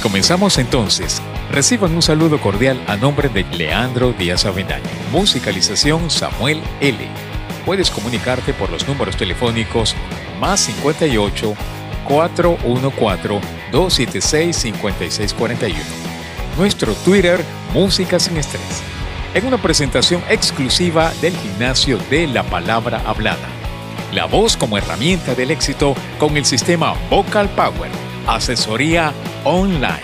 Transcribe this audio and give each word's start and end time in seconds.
comenzamos 0.00 0.58
entonces. 0.58 1.22
Reciban 1.50 1.94
un 1.94 2.02
saludo 2.02 2.40
cordial 2.40 2.82
a 2.86 2.96
nombre 2.96 3.28
de 3.28 3.44
Leandro 3.44 4.12
Díaz 4.12 4.44
Avendaño. 4.44 4.84
Musicalización 5.12 6.10
Samuel 6.10 6.62
L. 6.80 6.98
Puedes 7.64 7.90
comunicarte 7.90 8.52
por 8.54 8.70
los 8.70 8.88
números 8.88 9.16
telefónicos 9.16 9.94
más 10.40 10.60
58 10.60 11.54
414 12.08 13.40
276 13.70 14.56
5641. 14.56 15.78
Nuestro 16.56 16.94
Twitter 16.94 17.44
Música 17.72 18.18
sin 18.18 18.36
Estrés. 18.36 18.82
En 19.34 19.46
una 19.46 19.58
presentación 19.58 20.22
exclusiva 20.28 21.12
del 21.20 21.36
gimnasio 21.36 21.98
de 22.10 22.26
la 22.26 22.42
palabra 22.42 23.00
hablada. 23.06 23.48
La 24.12 24.24
voz 24.24 24.56
como 24.56 24.76
herramienta 24.76 25.36
del 25.36 25.52
éxito 25.52 25.94
con 26.18 26.36
el 26.36 26.44
sistema 26.44 26.94
Vocal 27.08 27.48
Power. 27.50 27.90
Asesoría 28.26 29.12
online. 29.44 30.02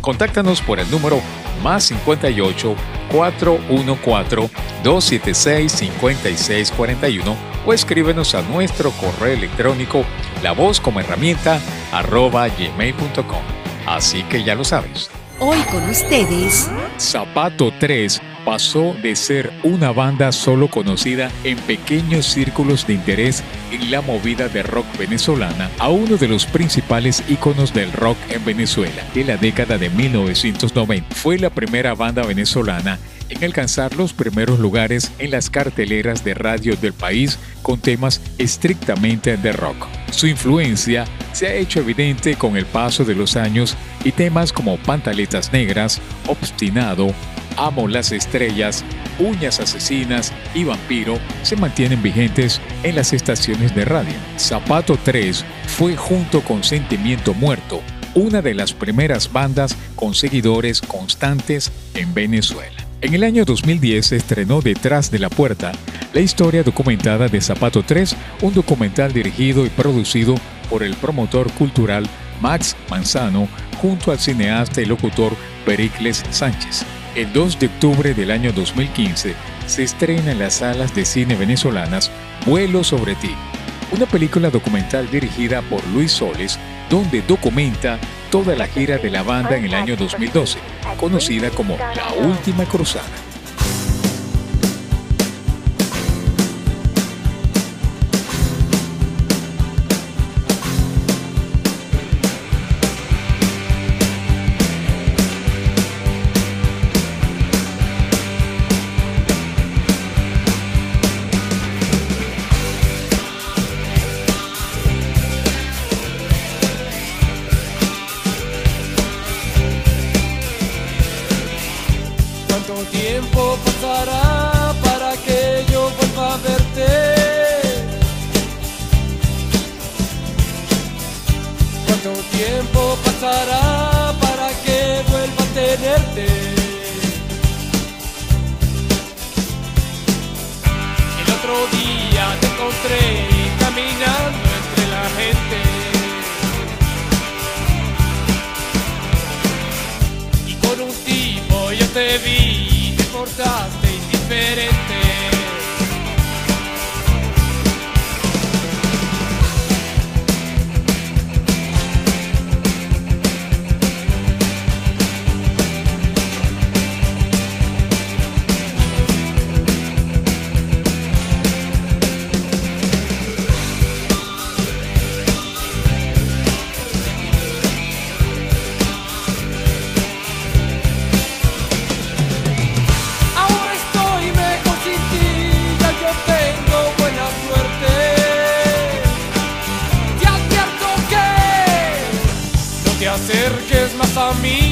Contáctanos 0.00 0.60
por 0.60 0.80
el 0.80 0.90
número 0.90 1.20
más 1.62 1.84
58 1.84 2.74
414 3.10 4.50
276 4.82 5.72
5641 5.72 7.36
o 7.66 7.72
escríbenos 7.72 8.34
a 8.34 8.42
nuestro 8.42 8.90
correo 8.92 9.34
electrónico 9.34 10.04
la 10.42 10.52
voz 10.52 10.80
como 10.80 11.00
herramienta 11.00 11.58
arroba 11.92 12.48
gmail.com. 12.48 13.42
Así 13.86 14.22
que 14.24 14.44
ya 14.44 14.54
lo 14.54 14.64
sabes. 14.64 15.10
Hoy 15.40 15.58
con 15.70 15.88
ustedes. 15.88 16.70
Zapato 16.98 17.72
3 17.78 18.20
pasó 18.44 18.94
de 19.02 19.16
ser 19.16 19.52
una 19.62 19.90
banda 19.92 20.30
solo 20.32 20.68
conocida 20.68 21.30
en 21.44 21.56
pequeños 21.58 22.26
círculos 22.26 22.86
de 22.86 22.94
interés 22.94 23.42
en 23.72 23.90
la 23.90 24.00
movida 24.00 24.48
de 24.48 24.62
rock 24.62 24.86
venezolana 24.98 25.70
a 25.78 25.88
uno 25.88 26.16
de 26.16 26.28
los 26.28 26.46
principales 26.46 27.22
íconos 27.28 27.72
del 27.72 27.92
rock 27.92 28.16
en 28.28 28.44
Venezuela 28.44 29.02
de 29.14 29.24
la 29.24 29.36
década 29.36 29.78
de 29.78 29.90
1990. 29.90 31.14
Fue 31.14 31.38
la 31.38 31.50
primera 31.50 31.94
banda 31.94 32.24
venezolana 32.24 32.98
en 33.28 33.42
alcanzar 33.42 33.94
los 33.96 34.12
primeros 34.12 34.58
lugares 34.58 35.10
en 35.18 35.30
las 35.30 35.50
carteleras 35.50 36.24
de 36.24 36.34
radio 36.34 36.76
del 36.76 36.92
país 36.92 37.38
con 37.62 37.80
temas 37.80 38.20
estrictamente 38.38 39.36
de 39.36 39.52
rock. 39.52 39.86
Su 40.10 40.26
influencia 40.26 41.06
se 41.32 41.48
ha 41.48 41.54
hecho 41.54 41.80
evidente 41.80 42.36
con 42.36 42.56
el 42.56 42.66
paso 42.66 43.04
de 43.04 43.14
los 43.14 43.36
años 43.36 43.76
y 44.04 44.12
temas 44.12 44.52
como 44.52 44.76
Pantaletas 44.76 45.52
Negras, 45.52 46.00
Obstinado, 46.28 47.12
Amo 47.56 47.88
las 47.88 48.12
Estrellas, 48.12 48.84
Uñas 49.18 49.60
Asesinas 49.60 50.32
y 50.54 50.64
Vampiro 50.64 51.18
se 51.42 51.56
mantienen 51.56 52.02
vigentes 52.02 52.60
en 52.82 52.96
las 52.96 53.12
estaciones 53.12 53.74
de 53.74 53.84
radio. 53.84 54.14
Zapato 54.38 54.98
3 55.02 55.44
fue 55.66 55.96
junto 55.96 56.42
con 56.42 56.64
Sentimiento 56.64 57.34
Muerto 57.34 57.80
una 58.14 58.42
de 58.42 58.54
las 58.54 58.72
primeras 58.72 59.32
bandas 59.32 59.76
con 59.96 60.14
seguidores 60.14 60.80
constantes 60.80 61.72
en 61.94 62.14
Venezuela. 62.14 62.76
En 63.00 63.12
el 63.12 63.24
año 63.24 63.44
2010 63.44 64.06
se 64.06 64.16
estrenó 64.16 64.62
Detrás 64.62 65.10
de 65.10 65.18
la 65.18 65.28
Puerta, 65.28 65.72
la 66.12 66.20
historia 66.20 66.62
documentada 66.62 67.28
de 67.28 67.40
Zapato 67.40 67.82
3, 67.82 68.16
un 68.42 68.54
documental 68.54 69.12
dirigido 69.12 69.66
y 69.66 69.68
producido 69.68 70.36
por 70.70 70.82
el 70.82 70.94
promotor 70.94 71.50
cultural 71.52 72.08
Max 72.40 72.76
Manzano 72.88 73.48
junto 73.80 74.10
al 74.10 74.18
cineasta 74.18 74.80
y 74.80 74.86
locutor 74.86 75.36
Pericles 75.66 76.24
Sánchez. 76.30 76.86
El 77.14 77.32
2 77.32 77.60
de 77.60 77.66
octubre 77.66 78.12
del 78.12 78.32
año 78.32 78.52
2015 78.52 79.36
se 79.68 79.82
estrena 79.84 80.32
en 80.32 80.40
las 80.40 80.54
salas 80.54 80.96
de 80.96 81.04
cine 81.04 81.36
venezolanas 81.36 82.10
Vuelo 82.44 82.82
sobre 82.82 83.14
ti, 83.14 83.30
una 83.92 84.04
película 84.06 84.50
documental 84.50 85.08
dirigida 85.08 85.62
por 85.62 85.86
Luis 85.88 86.10
Soles 86.10 86.58
donde 86.90 87.22
documenta 87.22 88.00
toda 88.32 88.56
la 88.56 88.66
gira 88.66 88.98
de 88.98 89.10
la 89.10 89.22
banda 89.22 89.56
en 89.56 89.66
el 89.66 89.74
año 89.74 89.94
2012, 89.96 90.58
conocida 90.98 91.50
como 91.50 91.78
La 91.78 92.12
Última 92.26 92.64
Cruzada. 92.64 93.23
me. 194.32 194.63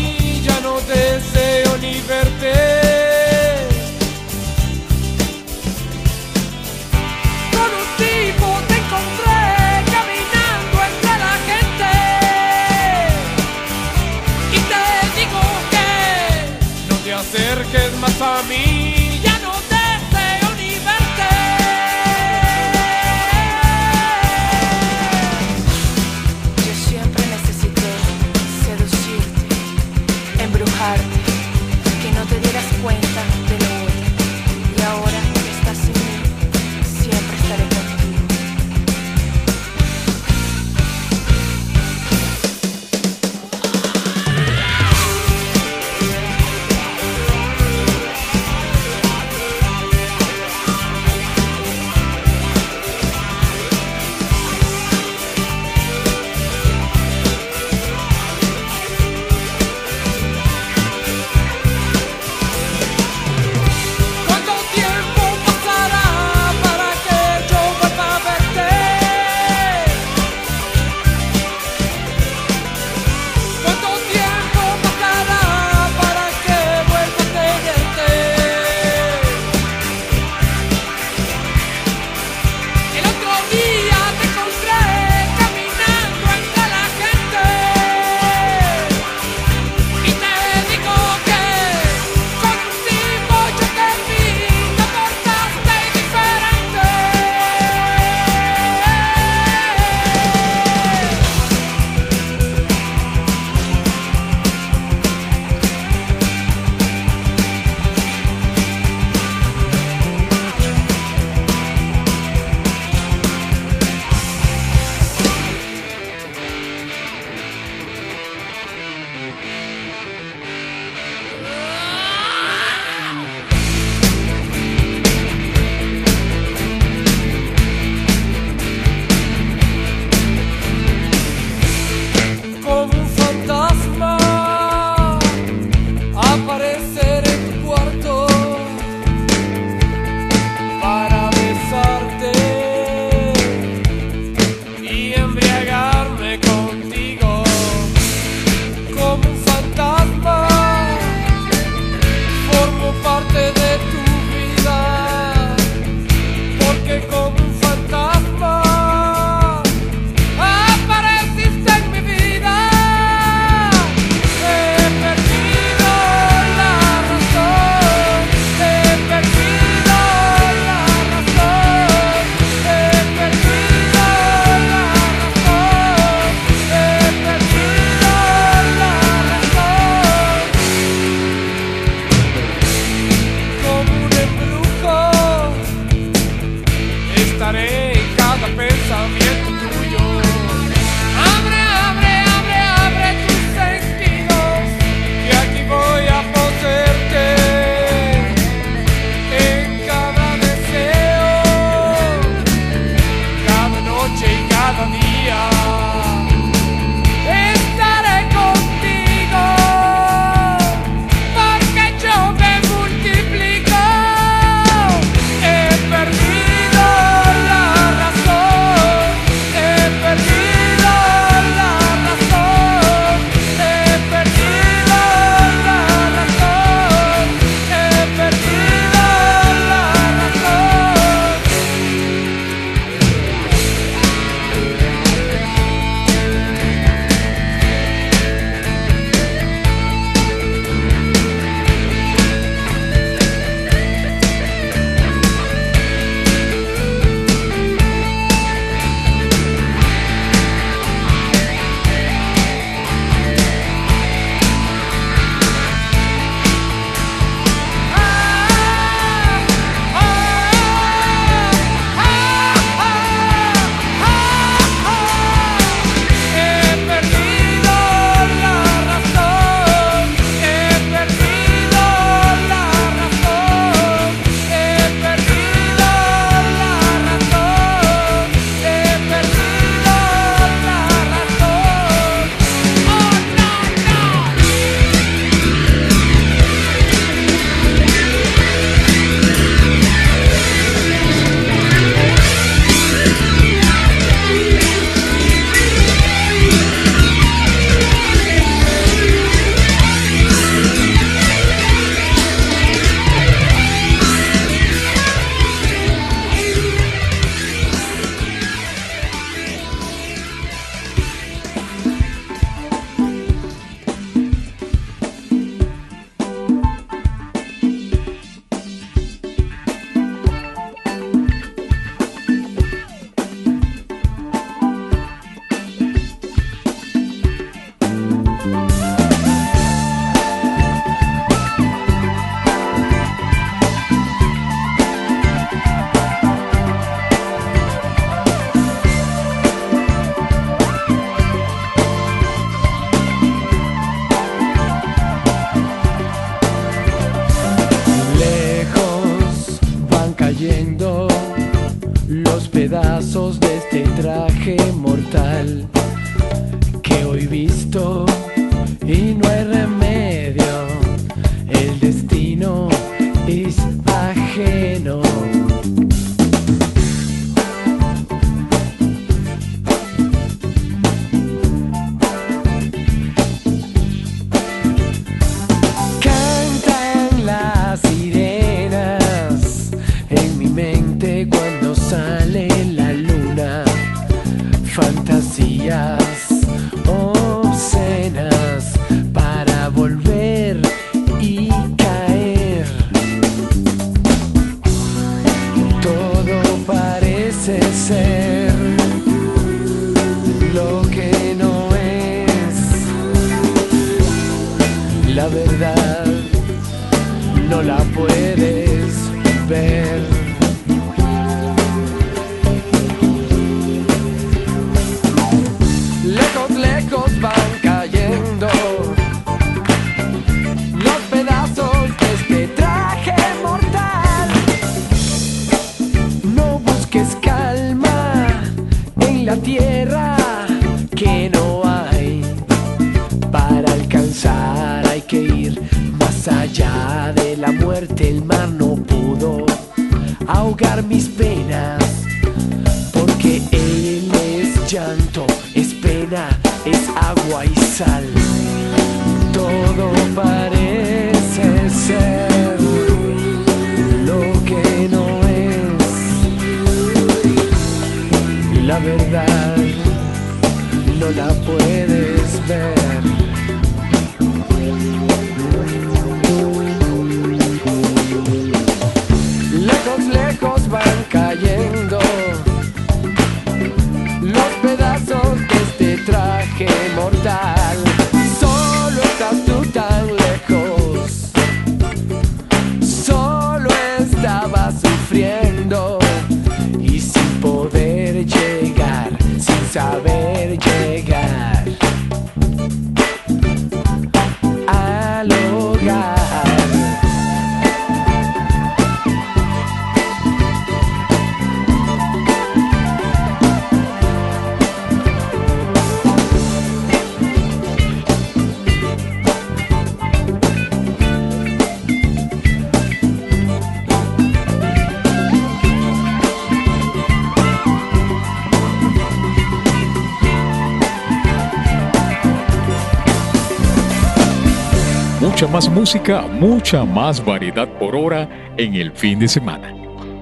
Mucha 526.40 526.84
más 526.84 527.22
variedad 527.24 527.68
por 527.78 527.94
hora 527.94 528.28
en 528.56 528.74
el 528.74 528.92
fin 528.92 529.18
de 529.18 529.28
semana. 529.28 529.74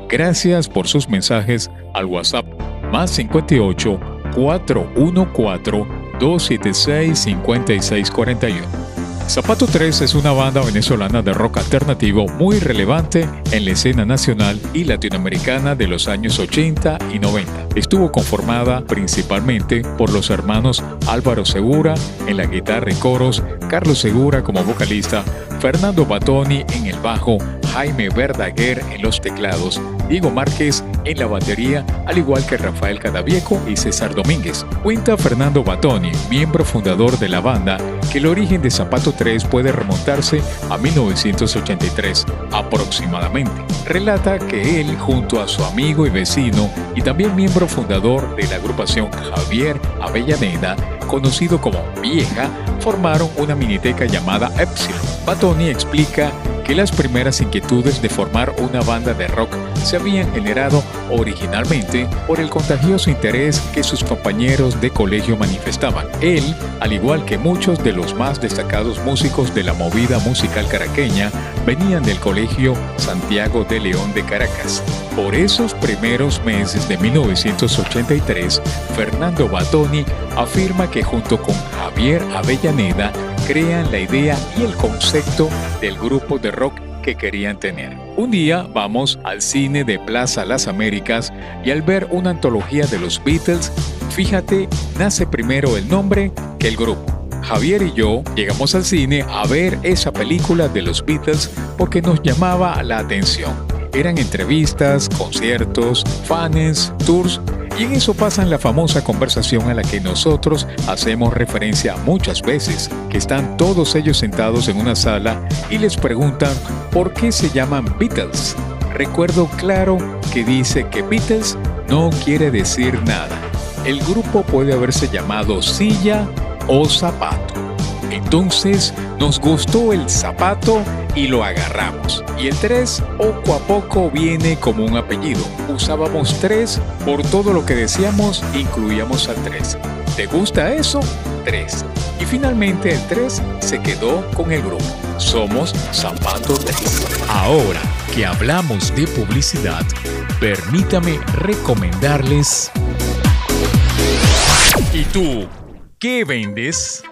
Gracias 0.08 0.68
por 0.68 0.88
sus 0.88 1.08
mensajes 1.08 1.70
al 1.94 2.06
WhatsApp 2.06 2.44
más 2.90 3.10
58 3.10 4.00
414 4.34 5.86
276 6.18 7.18
5641. 7.18 8.90
Zapato 9.30 9.66
3 9.68 10.00
es 10.00 10.14
una 10.16 10.32
banda 10.32 10.60
venezolana 10.60 11.22
de 11.22 11.32
rock 11.32 11.58
alternativo 11.58 12.26
muy 12.26 12.58
relevante 12.58 13.28
en 13.52 13.64
la 13.64 13.70
escena 13.70 14.04
nacional 14.04 14.58
y 14.74 14.82
latinoamericana 14.82 15.76
de 15.76 15.86
los 15.86 16.08
años 16.08 16.40
80 16.40 16.98
y 17.14 17.20
90. 17.20 17.68
Estuvo 17.76 18.10
conformada 18.10 18.80
principalmente 18.80 19.82
por 19.96 20.12
los 20.12 20.30
hermanos 20.30 20.82
Álvaro 21.06 21.44
Segura 21.44 21.94
en 22.26 22.38
la 22.38 22.46
guitarra 22.46 22.90
y 22.90 22.96
coros, 22.96 23.44
Carlos 23.70 24.00
Segura 24.00 24.42
como 24.42 24.64
vocalista, 24.64 25.22
Fernando 25.60 26.04
Batoni 26.04 26.64
en 26.74 26.86
el 26.86 26.98
bajo, 26.98 27.38
Jaime 27.72 28.08
Verdaguer 28.08 28.82
en 28.90 29.00
los 29.00 29.20
teclados, 29.20 29.80
Diego 30.08 30.28
Márquez 30.28 30.82
en 31.04 31.18
la 31.18 31.26
batería, 31.28 31.86
al 32.04 32.18
igual 32.18 32.44
que 32.44 32.56
Rafael 32.56 32.98
Cadavieco 32.98 33.62
y 33.68 33.76
César 33.76 34.12
Domínguez. 34.12 34.66
Cuenta 34.82 35.16
Fernando 35.16 35.62
Batoni, 35.62 36.10
miembro 36.28 36.64
fundador 36.64 37.16
de 37.20 37.28
la 37.28 37.40
banda, 37.40 37.78
que 38.10 38.18
el 38.18 38.26
origen 38.26 38.60
de 38.60 38.72
Zapato 38.72 39.12
3 39.12 39.44
puede 39.44 39.70
remontarse 39.70 40.42
a 40.68 40.76
1983 40.76 42.26
aproximadamente. 42.50 43.52
Relata 43.86 44.36
que 44.40 44.80
él, 44.80 44.96
junto 44.98 45.40
a 45.40 45.46
su 45.46 45.64
amigo 45.64 46.08
y 46.08 46.10
vecino 46.10 46.68
y 46.96 47.02
también 47.02 47.36
miembro 47.36 47.68
fundador 47.68 48.34
de 48.34 48.48
la 48.48 48.56
agrupación 48.56 49.12
Javier 49.12 49.80
Avellaneda, 50.00 50.74
conocido 51.06 51.60
como 51.60 51.78
Vieja, 52.02 52.50
formaron 52.80 53.28
una 53.36 53.54
miniteca 53.54 54.06
llamada 54.06 54.50
Epsilon. 54.58 55.00
Batoni 55.26 55.68
explica 55.68 56.32
que 56.64 56.74
las 56.74 56.92
primeras 56.92 57.40
inquietudes 57.40 58.00
de 58.00 58.08
formar 58.08 58.54
una 58.58 58.80
banda 58.80 59.12
de 59.12 59.26
rock 59.26 59.56
se 59.82 59.96
habían 59.96 60.32
generado 60.32 60.84
originalmente 61.10 62.06
por 62.26 62.38
el 62.38 62.48
contagioso 62.48 63.10
interés 63.10 63.58
que 63.74 63.82
sus 63.82 64.04
compañeros 64.04 64.80
de 64.80 64.90
colegio 64.90 65.36
manifestaban. 65.36 66.06
Él, 66.20 66.54
al 66.78 66.92
igual 66.92 67.24
que 67.24 67.38
muchos 67.38 67.82
de 67.82 67.92
los 67.92 68.14
más 68.14 68.40
destacados 68.40 69.00
músicos 69.00 69.52
de 69.54 69.64
la 69.64 69.72
movida 69.72 70.20
musical 70.20 70.68
caraqueña, 70.68 71.30
venían 71.66 72.02
del 72.04 72.20
colegio 72.20 72.74
Santiago 72.96 73.64
de 73.64 73.80
León 73.80 74.14
de 74.14 74.24
Caracas. 74.24 74.82
Por 75.16 75.34
esos 75.34 75.74
primeros 75.74 76.40
meses 76.44 76.88
de 76.88 76.96
1983, 76.98 78.62
Fernando 78.94 79.48
Batoni 79.48 80.04
afirma 80.36 80.90
que 80.90 81.02
junto 81.02 81.42
con 81.42 81.54
Javier 82.00 82.22
Avellaneda 82.34 83.12
crean 83.46 83.92
la 83.92 83.98
idea 83.98 84.34
y 84.58 84.62
el 84.62 84.74
concepto 84.76 85.50
del 85.82 85.98
grupo 85.98 86.38
de 86.38 86.50
rock 86.50 86.72
que 87.02 87.14
querían 87.14 87.60
tener. 87.60 87.94
Un 88.16 88.30
día 88.30 88.66
vamos 88.72 89.18
al 89.22 89.42
cine 89.42 89.84
de 89.84 89.98
Plaza 89.98 90.46
Las 90.46 90.66
Américas 90.66 91.30
y 91.62 91.70
al 91.70 91.82
ver 91.82 92.08
una 92.10 92.30
antología 92.30 92.86
de 92.86 92.98
los 92.98 93.22
Beatles, 93.22 93.70
fíjate, 94.12 94.66
nace 94.98 95.26
primero 95.26 95.76
el 95.76 95.86
nombre 95.88 96.32
que 96.58 96.68
el 96.68 96.78
grupo. 96.78 97.04
Javier 97.42 97.82
y 97.82 97.92
yo 97.92 98.22
llegamos 98.34 98.74
al 98.74 98.86
cine 98.86 99.22
a 99.28 99.46
ver 99.46 99.78
esa 99.82 100.10
película 100.10 100.68
de 100.68 100.80
los 100.80 101.04
Beatles 101.04 101.50
porque 101.76 102.00
nos 102.00 102.22
llamaba 102.22 102.82
la 102.82 102.96
atención. 102.96 103.52
Eran 103.92 104.16
entrevistas, 104.16 105.06
conciertos, 105.18 106.02
fans, 106.24 106.94
tours 107.04 107.42
y 107.78 107.84
en 107.84 107.92
eso 107.92 108.14
pasan 108.14 108.50
la 108.50 108.58
famosa 108.58 109.02
conversación 109.02 109.68
a 109.70 109.74
la 109.74 109.82
que 109.82 110.00
nosotros 110.00 110.66
hacemos 110.88 111.32
referencia 111.32 111.96
muchas 111.96 112.42
veces, 112.42 112.90
que 113.08 113.18
están 113.18 113.56
todos 113.56 113.94
ellos 113.94 114.18
sentados 114.18 114.68
en 114.68 114.78
una 114.78 114.94
sala 114.94 115.40
y 115.70 115.78
les 115.78 115.96
preguntan 115.96 116.54
por 116.90 117.12
qué 117.12 117.32
se 117.32 117.50
llaman 117.50 117.84
Beatles. 117.98 118.56
Recuerdo 118.92 119.46
claro 119.56 119.98
que 120.32 120.44
dice 120.44 120.86
que 120.88 121.02
Beatles 121.02 121.56
no 121.88 122.10
quiere 122.24 122.50
decir 122.50 123.00
nada. 123.04 123.38
El 123.84 124.00
grupo 124.00 124.42
puede 124.42 124.72
haberse 124.72 125.08
llamado 125.08 125.62
silla 125.62 126.26
o 126.66 126.86
zapato. 126.88 127.69
Entonces 128.10 128.92
nos 129.18 129.38
gustó 129.38 129.92
el 129.92 130.08
zapato 130.08 130.82
y 131.14 131.28
lo 131.28 131.44
agarramos. 131.44 132.24
Y 132.38 132.48
el 132.48 132.56
3 132.56 133.02
poco 133.16 133.54
a 133.54 133.58
poco 133.60 134.10
viene 134.10 134.58
como 134.58 134.84
un 134.84 134.96
apellido. 134.96 135.42
Usábamos 135.68 136.38
3 136.40 136.80
por 137.04 137.22
todo 137.22 137.52
lo 137.52 137.64
que 137.64 137.74
decíamos, 137.74 138.42
incluíamos 138.54 139.28
al 139.28 139.36
3. 139.36 139.78
¿Te 140.16 140.26
gusta 140.26 140.72
eso? 140.74 141.00
3. 141.44 141.84
Y 142.20 142.24
finalmente 142.24 142.92
el 142.92 143.06
3 143.06 143.42
se 143.60 143.80
quedó 143.80 144.28
con 144.32 144.52
el 144.52 144.62
grupo. 144.62 144.84
Somos 145.18 145.74
Zapato 145.92 146.54
3. 146.54 147.06
Ahora 147.28 147.80
que 148.14 148.26
hablamos 148.26 148.94
de 148.94 149.06
publicidad, 149.06 149.84
permítame 150.40 151.18
recomendarles... 151.34 152.70
¿Y 154.92 155.04
tú? 155.04 155.46
¿Qué 155.98 156.24
vendes? 156.24 157.04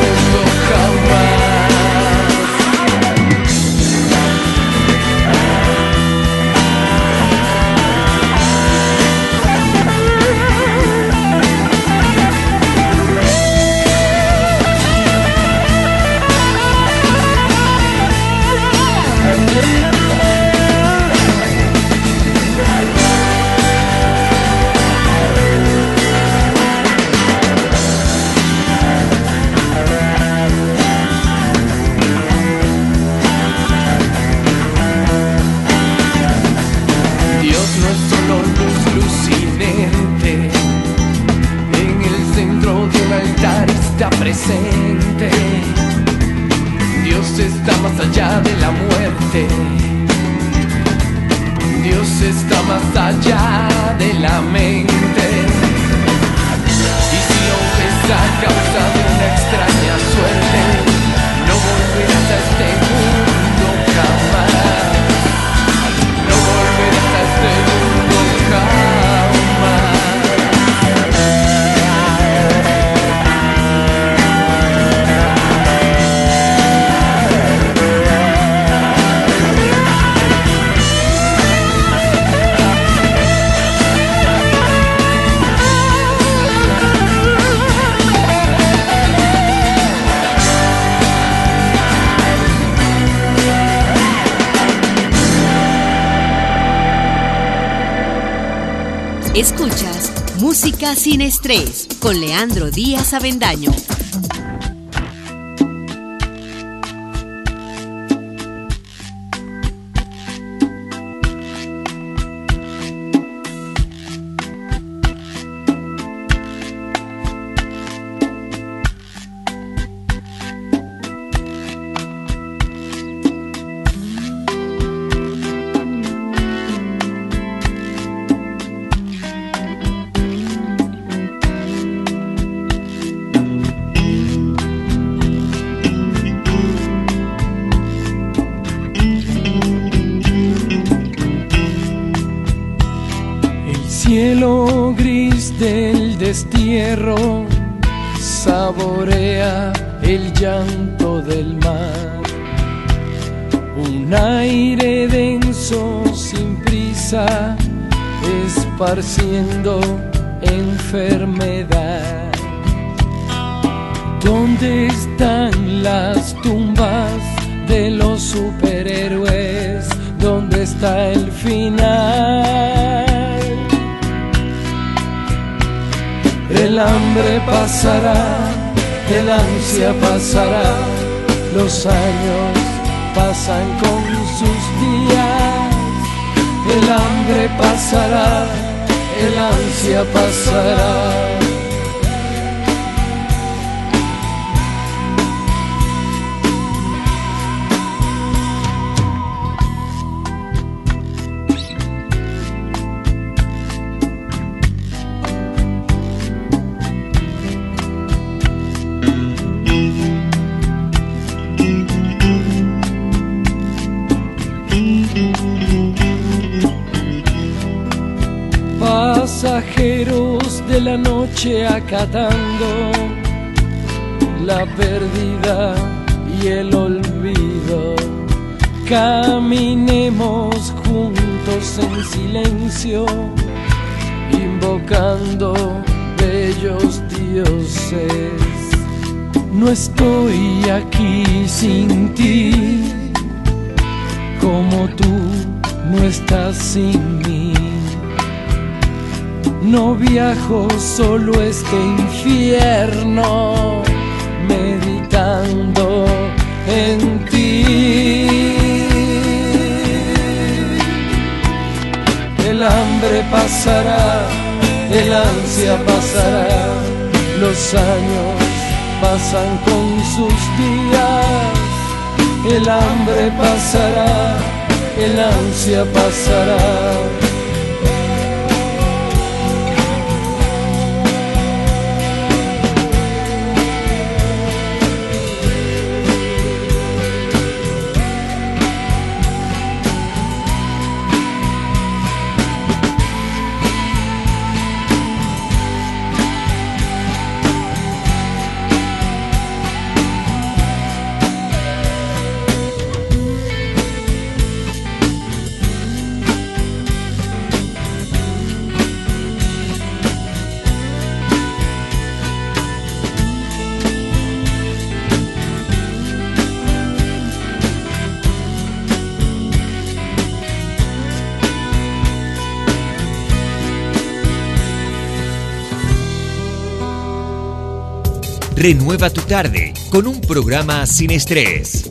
estrés 101.20 101.88
con 102.00 102.20
Leandro 102.20 102.70
Díaz 102.70 103.12
Avendaño. 103.14 103.70
El 150.08 150.32
llanto 150.32 151.20
del 151.20 151.54
mar. 151.56 152.22
Un 153.76 154.14
aire 154.14 155.06
denso 155.06 156.02
sin 156.14 156.56
prisa 156.64 157.56
esparciendo 158.46 159.80
enfermedad. 160.40 162.32
¿Dónde 164.24 164.86
están 164.86 165.82
las 165.82 166.34
tumbas 166.42 167.20
de 167.68 167.90
los 167.90 168.22
superhéroes? 168.22 169.88
¿Dónde 170.18 170.62
está 170.62 171.10
el 171.10 171.30
final? 171.30 172.78
El 176.50 176.78
hambre 176.78 177.40
pasará, 177.46 178.37
el 179.10 179.30
ansia 179.30 179.94
pasará, 180.00 180.76
los 181.54 181.86
años 181.86 182.58
pasan 183.14 183.66
con 183.80 184.04
sus 184.38 184.60
días. 184.80 185.68
El 186.76 186.90
hambre 186.90 187.48
pasará, 187.58 188.44
el 189.20 189.38
ansia 189.38 190.04
pasará. 190.12 191.37
Noche 221.38 221.64
acatando 221.66 222.90
la 224.44 224.66
pérdida 224.76 225.74
y 226.42 226.46
el 226.48 226.74
olvido. 226.74 227.94
Caminemos 228.88 230.74
juntos 230.84 231.78
en 231.78 232.04
silencio, 232.04 233.06
invocando 234.32 235.54
bellos 236.16 237.02
dioses. 237.08 238.00
No 239.52 239.68
estoy 239.68 240.68
aquí 240.70 241.24
sin 241.46 242.14
ti, 242.14 242.82
como 244.40 244.88
tú 244.96 245.14
no 245.90 246.02
estás 246.02 246.56
sin 246.56 247.18
mí. 247.18 247.57
No 249.70 249.94
viajo 249.94 250.66
solo 250.80 251.42
este 251.42 251.76
infierno, 251.76 253.82
meditando 254.48 256.06
en 256.66 257.22
ti. 257.26 257.66
El 262.48 262.62
hambre 262.62 263.22
pasará, 263.30 264.26
el 264.90 265.12
ansia 265.12 265.76
pasará, 265.84 266.72
los 267.38 267.74
años 267.74 268.40
pasan 269.02 269.58
con 269.66 270.02
sus 270.14 270.38
días. 270.56 271.26
El 272.56 272.66
hambre 272.66 273.30
pasará, 273.36 274.38
el 274.96 275.20
ansia 275.20 275.84
pasará 275.92 277.27
Renueva 328.60 329.08
tu 329.08 329.20
tarde 329.20 329.72
con 329.88 330.08
un 330.08 330.20
programa 330.20 330.84
sin 330.84 331.12
estrés. 331.12 331.88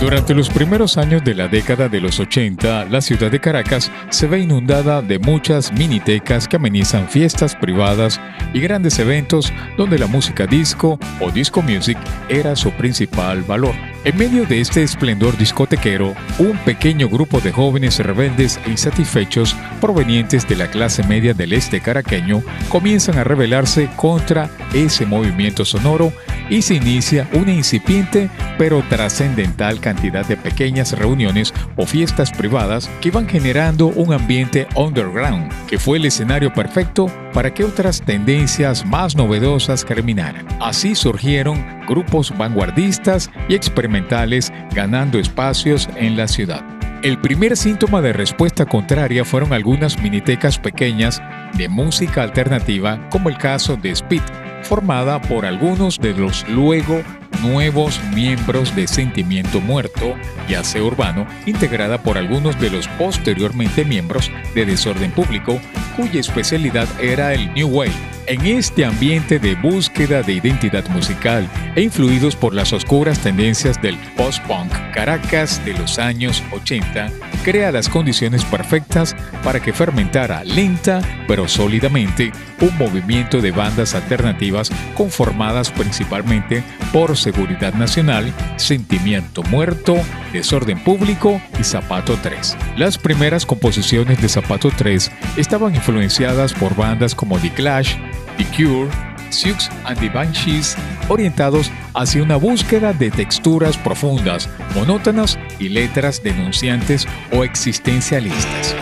Durante 0.00 0.34
los 0.34 0.48
primeros 0.48 0.98
años 0.98 1.24
de 1.24 1.34
la 1.34 1.48
década 1.48 1.88
de 1.88 2.00
los 2.00 2.20
80, 2.20 2.84
la 2.84 3.00
ciudad 3.00 3.28
de 3.28 3.40
Caracas 3.40 3.90
se 4.10 4.28
ve 4.28 4.38
inundada 4.38 5.02
de 5.02 5.18
muchas 5.18 5.72
minitecas 5.72 6.46
que 6.46 6.56
amenizan 6.56 7.08
fiestas 7.08 7.56
privadas 7.56 8.20
y 8.54 8.60
grandes 8.60 9.00
eventos 9.00 9.52
donde 9.76 9.98
la 9.98 10.06
música 10.06 10.46
disco 10.46 10.96
o 11.18 11.32
disco 11.32 11.60
music 11.60 11.98
era 12.28 12.54
su 12.54 12.70
principal 12.70 13.42
valor. 13.42 13.74
En 14.06 14.16
medio 14.16 14.46
de 14.46 14.60
este 14.60 14.84
esplendor 14.84 15.36
discotequero, 15.36 16.14
un 16.38 16.56
pequeño 16.58 17.08
grupo 17.08 17.40
de 17.40 17.50
jóvenes 17.50 17.98
rebeldes 17.98 18.60
e 18.64 18.70
insatisfechos 18.70 19.56
provenientes 19.80 20.46
de 20.46 20.54
la 20.54 20.70
clase 20.70 21.02
media 21.02 21.34
del 21.34 21.52
este 21.52 21.80
caraqueño 21.80 22.40
comienzan 22.68 23.18
a 23.18 23.24
rebelarse 23.24 23.88
contra 23.96 24.48
ese 24.72 25.06
movimiento 25.06 25.64
sonoro 25.64 26.12
y 26.48 26.62
se 26.62 26.74
inicia 26.74 27.28
una 27.32 27.52
incipiente 27.52 28.30
pero 28.58 28.84
trascendental 28.88 29.80
cantidad 29.80 30.24
de 30.24 30.36
pequeñas 30.36 30.96
reuniones 30.96 31.52
o 31.74 31.84
fiestas 31.84 32.30
privadas 32.30 32.88
que 33.00 33.10
van 33.10 33.28
generando 33.28 33.88
un 33.88 34.12
ambiente 34.12 34.68
underground, 34.76 35.50
que 35.66 35.80
fue 35.80 35.98
el 35.98 36.04
escenario 36.04 36.52
perfecto 36.52 37.06
para 37.32 37.52
que 37.52 37.64
otras 37.64 38.00
tendencias 38.02 38.86
más 38.86 39.16
novedosas 39.16 39.84
germinaran. 39.84 40.46
Así 40.60 40.94
surgieron 40.94 41.75
grupos 41.86 42.36
vanguardistas 42.36 43.30
y 43.48 43.54
experimentales 43.54 44.52
ganando 44.74 45.18
espacios 45.18 45.88
en 45.96 46.16
la 46.16 46.28
ciudad. 46.28 46.64
El 47.02 47.18
primer 47.20 47.56
síntoma 47.56 48.00
de 48.00 48.12
respuesta 48.12 48.66
contraria 48.66 49.24
fueron 49.24 49.52
algunas 49.52 50.02
minitecas 50.02 50.58
pequeñas 50.58 51.22
de 51.56 51.68
música 51.68 52.22
alternativa, 52.22 53.08
como 53.10 53.28
el 53.28 53.38
caso 53.38 53.76
de 53.76 53.90
Speed, 53.90 54.22
formada 54.62 55.20
por 55.20 55.46
algunos 55.46 55.98
de 55.98 56.14
los 56.14 56.48
luego 56.48 57.02
nuevos 57.42 58.00
miembros 58.14 58.74
de 58.74 58.86
Sentimiento 58.88 59.60
Muerto 59.60 60.14
y 60.48 60.54
Aseo 60.54 60.86
Urbano, 60.86 61.26
integrada 61.44 62.02
por 62.02 62.18
algunos 62.18 62.58
de 62.60 62.70
los 62.70 62.88
posteriormente 62.88 63.84
miembros 63.84 64.30
de 64.54 64.64
Desorden 64.64 65.12
Público, 65.12 65.60
cuya 65.96 66.20
especialidad 66.20 66.88
era 67.00 67.34
el 67.34 67.52
New 67.54 67.68
Wave 67.68 68.15
en 68.26 68.44
este 68.46 68.84
ambiente 68.84 69.38
de 69.38 69.54
búsqueda 69.54 70.22
de 70.22 70.32
identidad 70.32 70.86
musical 70.88 71.48
e 71.74 71.82
influidos 71.82 72.36
por 72.36 72.54
las 72.54 72.72
oscuras 72.72 73.18
tendencias 73.20 73.80
del 73.80 73.96
post-punk, 74.16 74.72
Caracas 74.92 75.64
de 75.64 75.74
los 75.74 75.98
años 75.98 76.42
80 76.52 77.10
crea 77.46 77.70
las 77.70 77.88
condiciones 77.88 78.44
perfectas 78.44 79.14
para 79.44 79.60
que 79.60 79.72
fermentara 79.72 80.42
lenta 80.42 81.00
pero 81.28 81.46
sólidamente 81.46 82.32
un 82.60 82.76
movimiento 82.76 83.40
de 83.40 83.52
bandas 83.52 83.94
alternativas 83.94 84.70
conformadas 84.96 85.70
principalmente 85.70 86.64
por 86.92 87.16
Seguridad 87.16 87.74
Nacional, 87.74 88.32
Sentimiento 88.56 89.44
Muerto, 89.44 89.96
Desorden 90.32 90.82
Público 90.82 91.40
y 91.60 91.62
Zapato 91.62 92.18
3. 92.20 92.56
Las 92.76 92.98
primeras 92.98 93.46
composiciones 93.46 94.20
de 94.20 94.28
Zapato 94.28 94.72
3 94.76 95.12
estaban 95.36 95.74
influenciadas 95.74 96.52
por 96.52 96.74
bandas 96.74 97.14
como 97.14 97.38
The 97.38 97.50
Clash, 97.50 97.94
The 98.36 98.44
Cure, 98.44 98.88
Sioux 99.30 99.56
and 99.84 99.98
the 99.98 100.08
Banshees, 100.08 100.76
orientados 101.08 101.70
hacia 101.94 102.22
una 102.22 102.36
búsqueda 102.36 102.92
de 102.92 103.10
texturas 103.10 103.76
profundas, 103.76 104.48
monótonas 104.74 105.38
y 105.58 105.68
letras 105.68 106.22
denunciantes 106.22 107.06
o 107.32 107.44
existencialistas. 107.44 108.74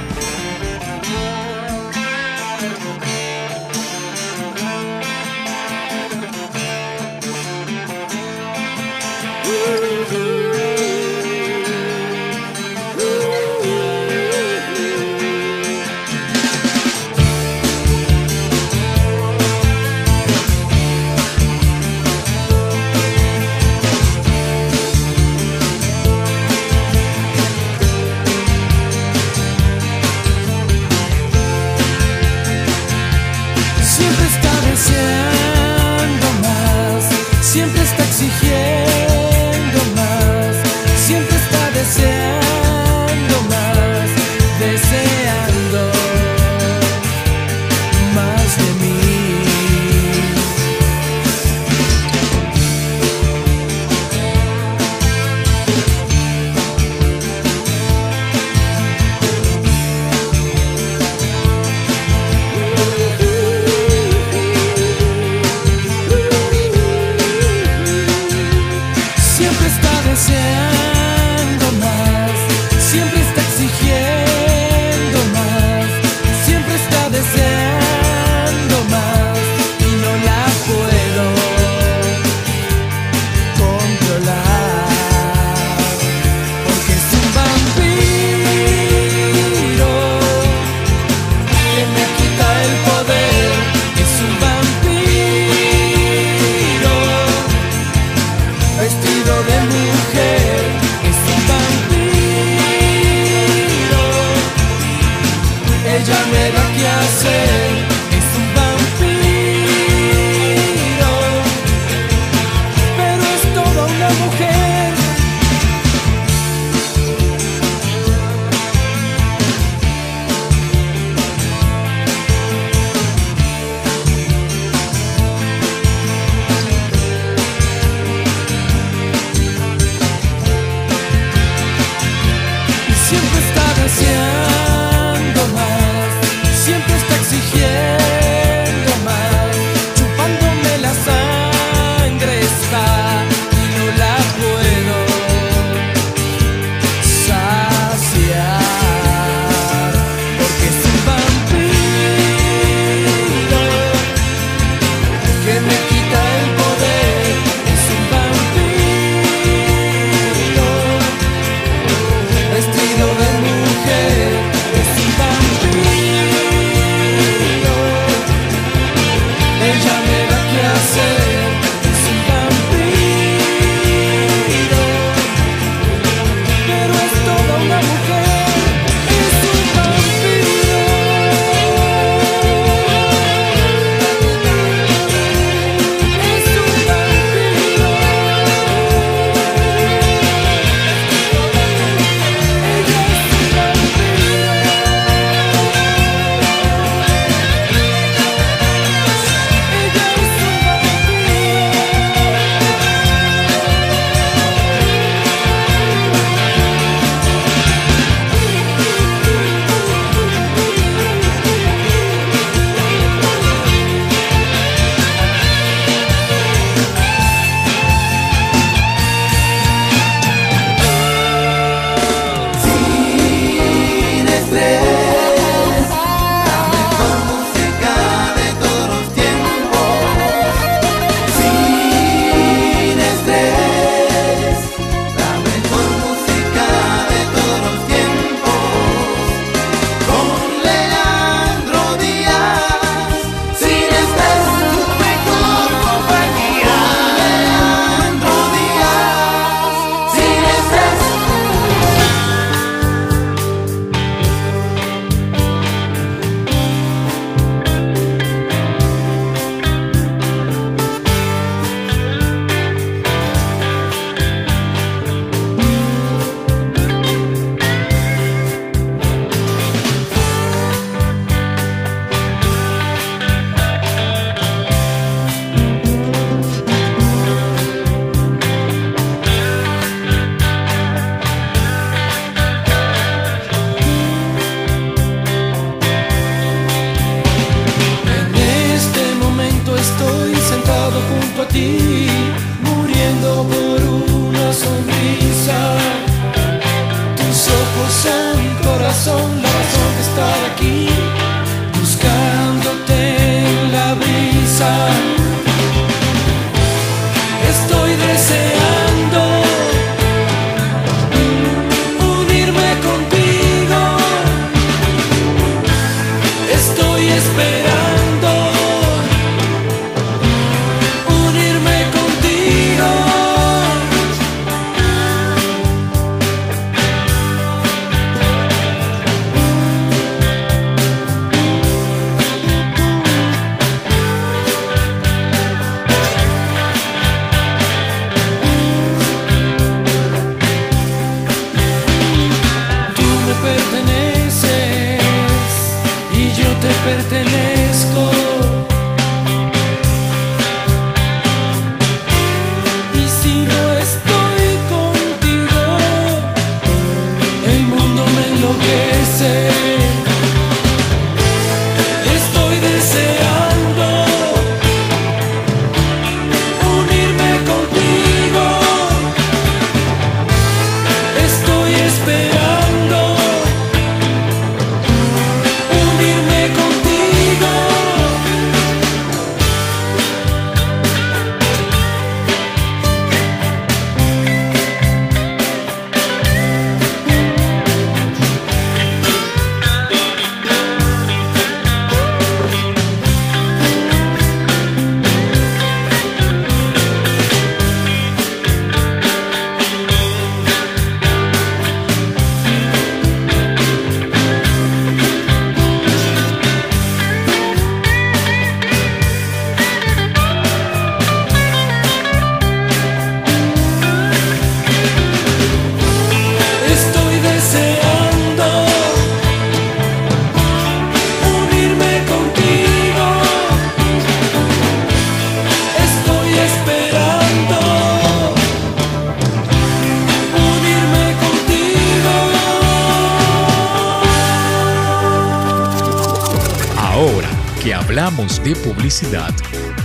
Hablamos 437.73 438.43
de 438.45 438.55
publicidad, 438.57 439.33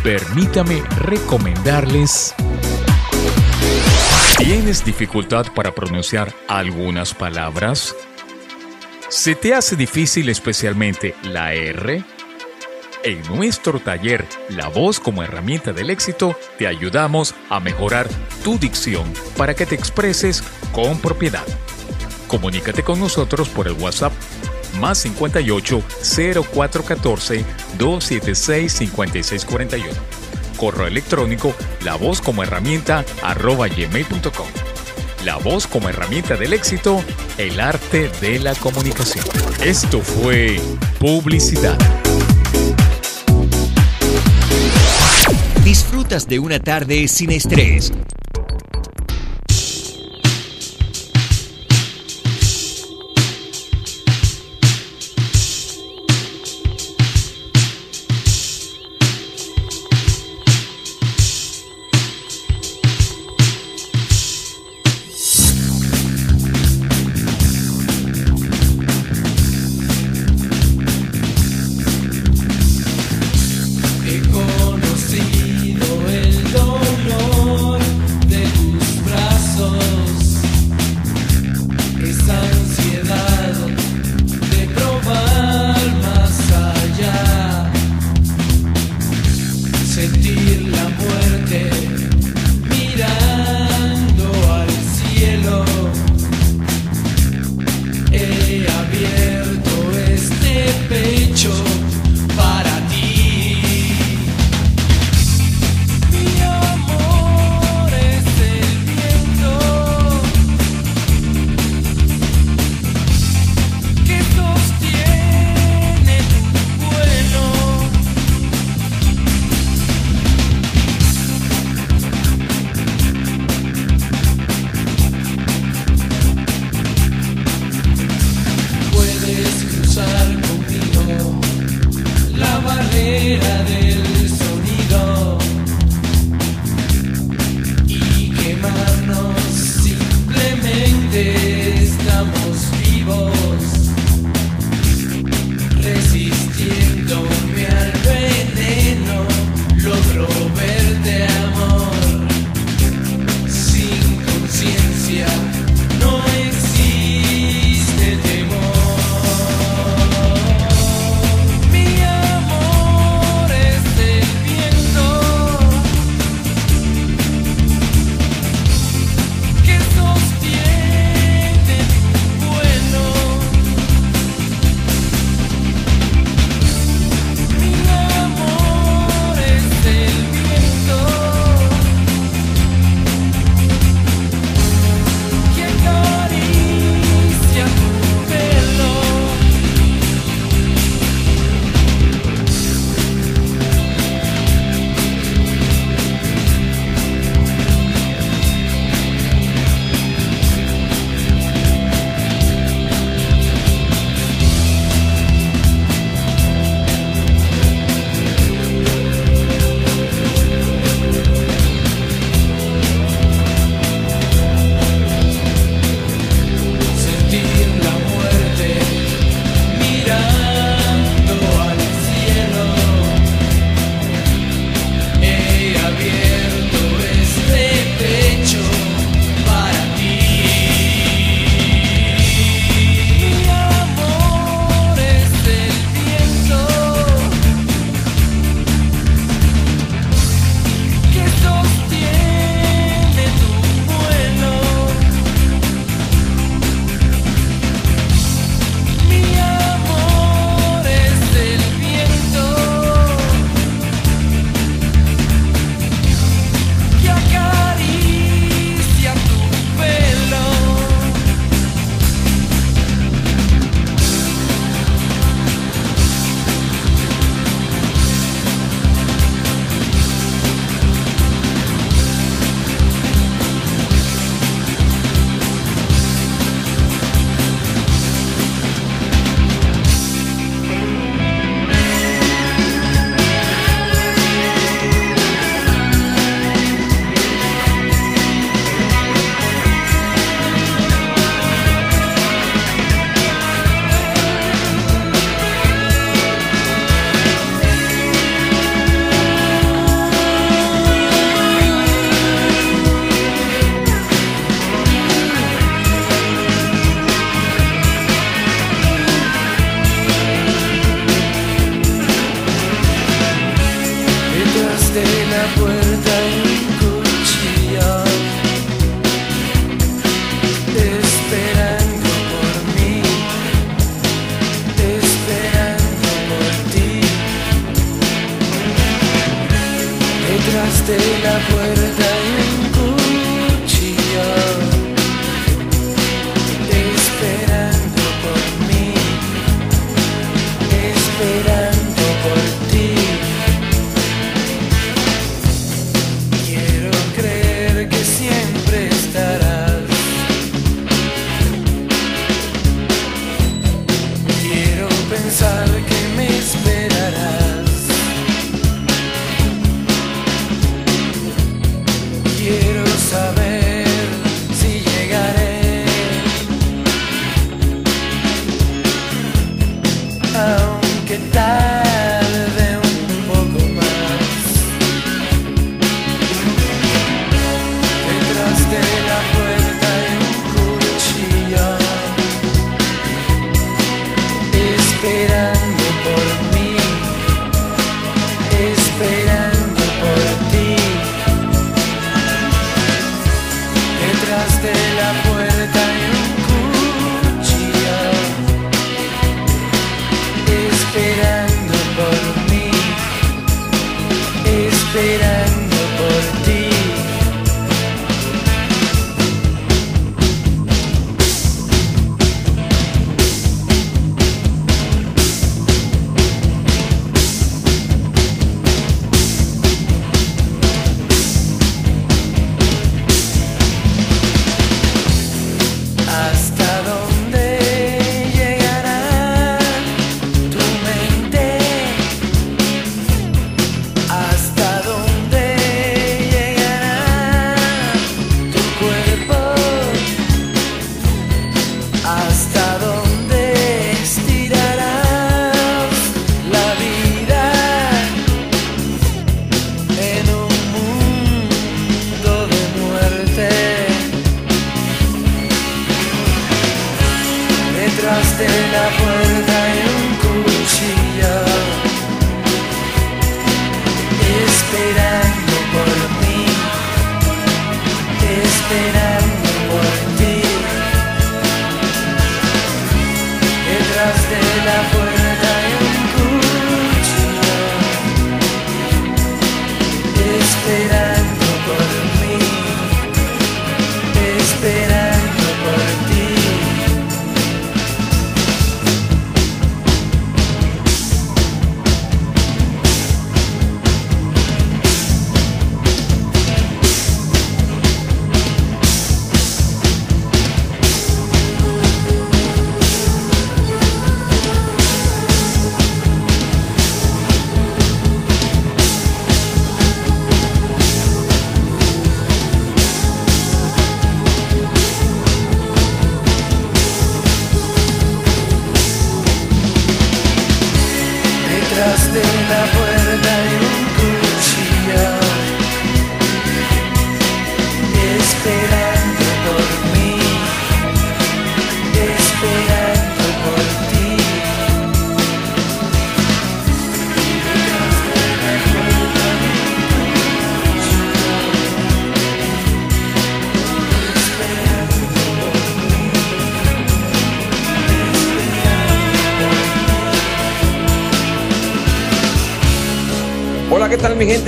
permítame 0.03 0.81
recomendarles... 0.97 2.33
¿Tienes 4.37 4.83
dificultad 4.83 5.47
para 5.53 5.75
pronunciar 5.75 6.33
algunas 6.47 7.13
palabras? 7.13 7.95
¿Se 9.09 9.35
te 9.35 9.53
hace 9.53 9.75
difícil 9.75 10.29
especialmente 10.29 11.15
la 11.23 11.53
R? 11.53 12.03
En 13.03 13.21
nuestro 13.23 13.79
taller 13.79 14.25
La 14.49 14.67
voz 14.67 14.99
como 14.99 15.23
herramienta 15.23 15.71
del 15.71 15.89
éxito, 15.89 16.35
te 16.57 16.67
ayudamos 16.67 17.33
a 17.49 17.59
mejorar 17.59 18.09
tu 18.43 18.57
dicción 18.57 19.11
para 19.37 19.53
que 19.53 19.65
te 19.65 19.75
expreses 19.75 20.43
con 20.73 20.99
propiedad. 20.99 21.45
Comunícate 22.27 22.83
con 22.83 22.99
nosotros 22.99 23.49
por 23.49 23.67
el 23.67 23.73
WhatsApp 23.73 24.13
más 24.79 24.99
58 24.99 25.83
0414 26.53 27.45
276 27.77 28.73
5641. 28.73 29.87
Correo 30.57 30.87
electrónico 30.87 31.53
la 31.83 31.95
voz 31.95 32.21
como 32.21 32.43
herramienta 32.43 33.05
arroba 33.23 33.67
gmail.com. 33.67 34.47
La 35.25 35.37
voz 35.37 35.67
como 35.67 35.89
herramienta 35.89 36.35
del 36.35 36.53
éxito, 36.53 37.03
el 37.37 37.59
arte 37.59 38.09
de 38.21 38.39
la 38.39 38.55
comunicación. 38.55 39.25
Esto 39.63 40.01
fue 40.01 40.59
publicidad. 40.99 41.77
Disfrutas 45.63 46.27
de 46.27 46.39
una 46.39 46.59
tarde 46.59 47.07
sin 47.07 47.31
estrés 47.31 47.91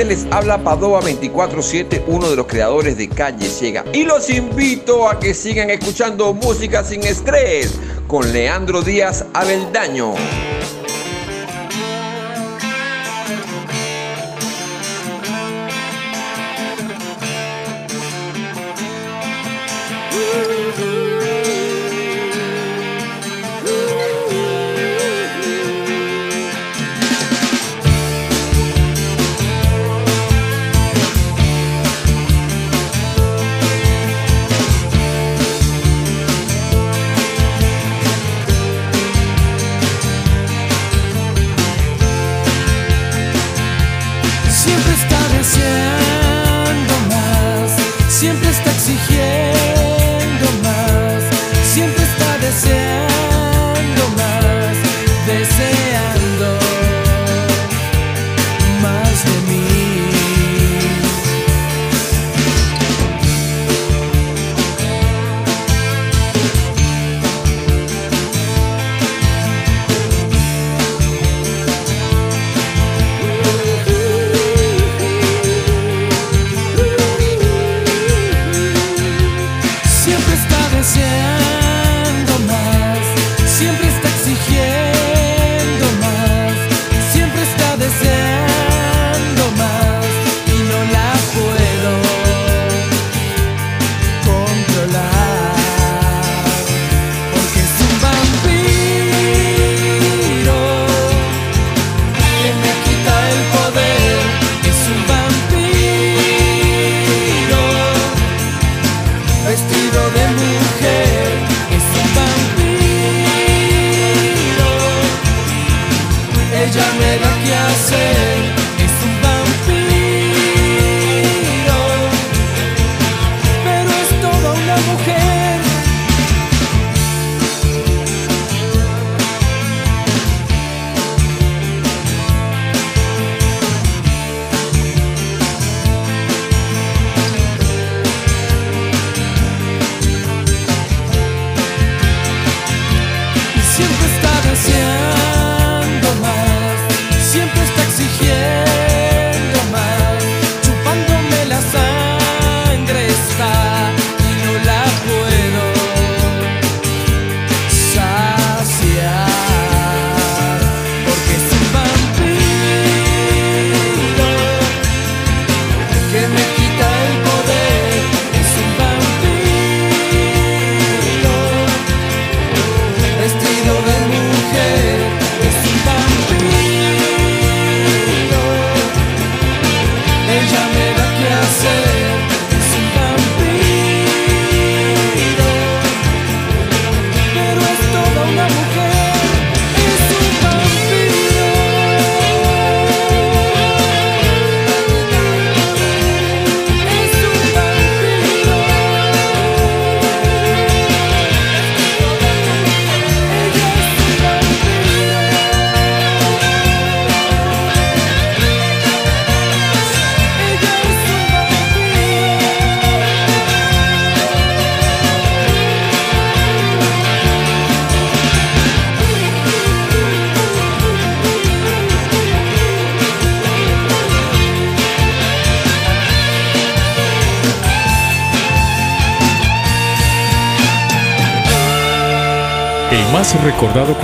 gente? 0.01 0.05
Les 0.05 0.27
habla 0.31 0.63
Padova 0.63 1.01
247, 1.01 2.05
uno 2.07 2.29
de 2.29 2.35
los 2.35 2.47
creadores 2.47 2.97
de 2.97 3.07
Calle 3.07 3.47
Ciega. 3.47 3.85
Y 3.93 4.03
los 4.03 4.29
invito 4.29 5.09
a 5.09 5.19
que 5.19 5.33
sigan 5.33 5.69
escuchando 5.69 6.33
música 6.33 6.83
sin 6.83 7.03
estrés 7.03 7.73
con 8.07 8.31
Leandro 8.31 8.81
Díaz 8.81 9.25
Abeldaño. 9.33 10.13
paciência. 80.81 81.60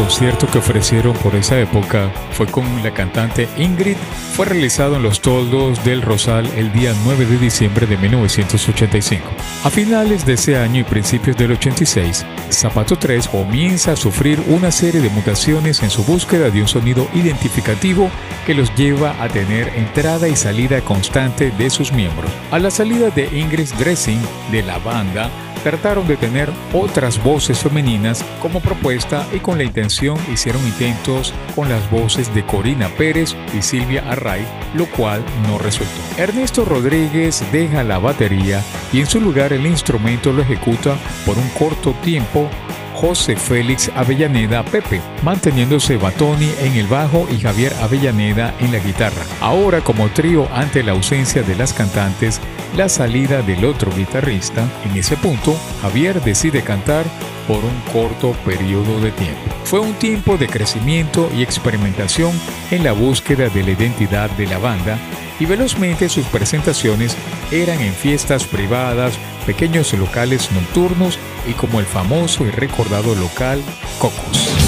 Concierto 0.08 0.48
que 0.48 0.60
ofrecieron 0.60 1.14
por 1.18 1.36
esa 1.36 1.60
época 1.60 2.10
fue 2.32 2.48
con 2.48 2.64
la 2.82 2.94
cantante 2.94 3.50
Ingrid. 3.58 3.98
Fue 4.38 4.46
realizado 4.46 4.96
en 4.96 5.04
los 5.04 5.20
toldos 5.20 5.84
del 5.84 6.02
Rosal 6.02 6.50
el 6.56 6.72
día 6.72 6.94
9 7.04 7.26
de 7.26 7.38
diciembre 7.38 7.86
de 7.86 7.98
1985. 7.98 9.26
A 9.66 9.70
finales 9.70 10.26
de 10.26 10.34
ese 10.34 10.56
año 10.56 10.80
y 10.80 10.84
principios 10.86 11.36
del 11.36 11.52
86, 11.52 12.26
Zapato 12.50 12.98
3 12.98 13.28
comienza 13.28 13.92
a 13.92 13.96
sufrir 13.98 14.42
una 14.48 14.72
serie 14.72 15.02
de 15.02 15.10
mutaciones 15.10 15.84
en 15.84 15.90
su 15.90 16.06
búsqueda 16.06 16.52
de 16.52 16.62
un 16.62 16.70
sonido 16.70 17.10
identificativo 17.14 18.10
que 18.46 18.54
los 18.54 18.74
lleva 18.76 19.22
a 19.22 19.28
tener 19.28 19.68
entrada 19.76 20.30
y 20.30 20.38
salida 20.38 20.80
constante 20.80 21.52
de 21.52 21.70
sus 21.70 21.92
miembros. 21.92 22.32
A 22.52 22.60
la 22.60 22.72
salida 22.72 23.10
de 23.10 23.26
Ingrid 23.38 23.74
Dressing 23.78 24.22
de 24.54 24.64
la 24.64 24.78
banda, 24.78 25.30
trataron 25.68 26.08
de 26.08 26.16
tener 26.16 26.50
otras 26.72 27.22
voces 27.22 27.60
femeninas 27.60 28.24
como 28.42 28.62
propuesta 28.62 29.28
y 29.34 29.40
con 29.40 29.58
la 29.58 29.66
intención 29.66 30.18
hicieron 30.32 30.66
intentos 30.66 31.34
con 31.56 31.68
las 31.68 31.92
voces 31.92 32.34
de 32.34 32.46
Corina 32.46 32.88
Pérez 32.98 33.36
y 33.54 33.62
Silvia 33.62 34.02
Array, 34.10 34.48
lo 34.76 34.86
cual 34.86 35.22
no 35.46 35.58
resultó. 35.58 35.92
Ernesto 36.18 36.64
Rodríguez 36.64 37.44
deja 37.52 37.84
la 37.84 37.98
batería 38.00 38.64
y 38.94 39.02
en 39.02 39.08
su 39.08 39.20
lugar 39.20 39.52
el 39.52 39.66
instrumento 39.66 40.32
lo 40.32 40.42
ejecuta 40.42 40.96
por 41.26 41.38
un 41.38 41.50
corto 41.50 41.92
tiempo 42.02 42.50
José 42.98 43.36
Félix 43.36 43.92
Avellaneda 43.96 44.64
Pepe, 44.64 45.00
manteniéndose 45.24 45.98
Batoni 45.98 46.50
en 46.62 46.74
el 46.74 46.88
bajo 46.88 47.28
y 47.32 47.40
Javier 47.40 47.72
Avellaneda 47.82 48.56
en 48.60 48.72
la 48.72 48.80
guitarra. 48.80 49.24
Ahora 49.40 49.82
como 49.82 50.10
trío 50.10 50.48
ante 50.54 50.82
la 50.82 50.94
ausencia 50.94 51.44
de 51.44 51.56
las 51.56 51.74
cantantes, 51.74 52.42
la 52.76 52.90
salida 52.90 53.42
del 53.42 53.66
otro 53.66 53.92
guitarrista, 53.96 54.68
en 54.86 54.98
ese 54.98 55.16
punto 55.18 55.56
Javier 55.82 56.22
decide 56.22 56.62
cantar 56.62 57.06
por 57.48 57.64
un 57.64 57.80
corto 57.94 58.34
periodo 58.46 59.00
de 59.00 59.12
tiempo. 59.12 59.40
Fue 59.64 59.80
un 59.80 59.94
tiempo 59.94 60.38
de 60.38 60.48
crecimiento 60.48 61.30
y 61.36 61.44
experimentación 61.44 62.32
en 62.72 62.84
la 62.84 62.92
búsqueda 62.92 63.50
de 63.50 63.64
la 63.64 63.72
identidad 63.72 64.30
de 64.32 64.48
la 64.48 64.58
banda 64.58 64.98
y 65.40 65.46
velozmente 65.46 66.10
sus 66.10 66.26
presentaciones 66.26 67.16
eran 67.52 67.80
en 67.80 67.94
fiestas 67.94 68.46
privadas, 68.46 69.18
pequeños 69.46 69.94
locales 69.94 70.52
nocturnos 70.52 71.18
y 71.48 71.54
como 71.54 71.80
el 71.80 71.86
famoso 71.86 72.46
y 72.46 72.52
recordado 72.52 73.16
local 73.16 73.62
Cocos. 74.00 74.67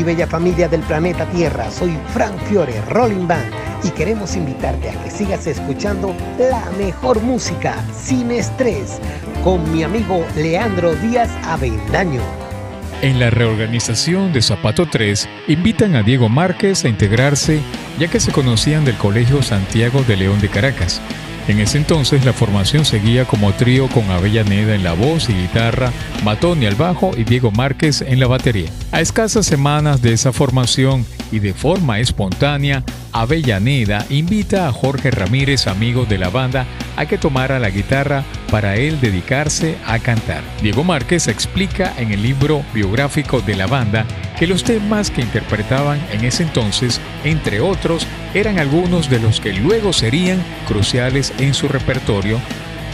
Mi 0.00 0.04
bella 0.04 0.26
familia 0.26 0.66
del 0.66 0.80
planeta 0.80 1.26
Tierra? 1.26 1.70
Soy 1.70 1.94
Frank 2.14 2.34
Fiore, 2.48 2.80
Rolling 2.88 3.26
Band, 3.26 3.52
y 3.84 3.90
queremos 3.90 4.34
invitarte 4.34 4.88
a 4.88 5.02
que 5.02 5.10
sigas 5.10 5.46
escuchando 5.46 6.14
la 6.38 6.70
mejor 6.78 7.20
música 7.20 7.84
sin 7.92 8.30
estrés 8.30 8.98
con 9.44 9.70
mi 9.70 9.82
amigo 9.82 10.24
Leandro 10.36 10.94
Díaz 10.94 11.28
Avendaño. 11.44 12.22
En 13.02 13.20
la 13.20 13.28
reorganización 13.28 14.32
de 14.32 14.40
Zapato 14.40 14.86
3, 14.86 15.28
invitan 15.48 15.94
a 15.96 16.02
Diego 16.02 16.30
Márquez 16.30 16.86
a 16.86 16.88
integrarse 16.88 17.60
ya 17.98 18.08
que 18.08 18.20
se 18.20 18.32
conocían 18.32 18.86
del 18.86 18.96
Colegio 18.96 19.42
Santiago 19.42 20.02
de 20.04 20.16
León 20.16 20.40
de 20.40 20.48
Caracas. 20.48 21.02
En 21.48 21.58
ese 21.58 21.78
entonces 21.78 22.24
la 22.24 22.32
formación 22.32 22.84
seguía 22.84 23.24
como 23.24 23.52
trío 23.52 23.88
con 23.88 24.10
Avellaneda 24.10 24.74
en 24.74 24.84
la 24.84 24.92
voz 24.92 25.28
y 25.28 25.32
guitarra, 25.32 25.92
Matoni 26.24 26.66
al 26.66 26.74
bajo 26.74 27.12
y 27.16 27.24
Diego 27.24 27.50
Márquez 27.50 28.02
en 28.02 28.20
la 28.20 28.26
batería. 28.26 28.70
A 28.92 29.00
escasas 29.00 29.46
semanas 29.46 30.02
de 30.02 30.12
esa 30.12 30.32
formación 30.32 31.04
y 31.32 31.38
de 31.38 31.54
forma 31.54 31.98
espontánea, 31.98 32.84
Avellaneda 33.12 34.06
invita 34.10 34.68
a 34.68 34.72
Jorge 34.72 35.10
Ramírez, 35.10 35.66
amigo 35.66 36.04
de 36.04 36.18
la 36.18 36.30
banda, 36.30 36.66
a 36.96 37.06
que 37.06 37.18
tomara 37.18 37.58
la 37.58 37.70
guitarra 37.70 38.24
para 38.50 38.76
él 38.76 39.00
dedicarse 39.00 39.76
a 39.86 39.98
cantar. 39.98 40.42
Diego 40.62 40.84
Márquez 40.84 41.28
explica 41.28 41.94
en 41.96 42.12
el 42.12 42.22
libro 42.22 42.64
biográfico 42.74 43.40
de 43.40 43.56
la 43.56 43.66
banda 43.66 44.04
que 44.38 44.46
los 44.46 44.64
temas 44.64 45.10
que 45.10 45.22
interpretaban 45.22 46.00
en 46.12 46.24
ese 46.24 46.42
entonces, 46.42 47.00
entre 47.24 47.60
otros, 47.60 48.06
eran 48.34 48.58
algunos 48.58 49.08
de 49.08 49.20
los 49.20 49.40
que 49.40 49.52
luego 49.52 49.92
serían 49.92 50.42
cruciales 50.66 51.32
en 51.38 51.54
su 51.54 51.68
repertorio, 51.68 52.40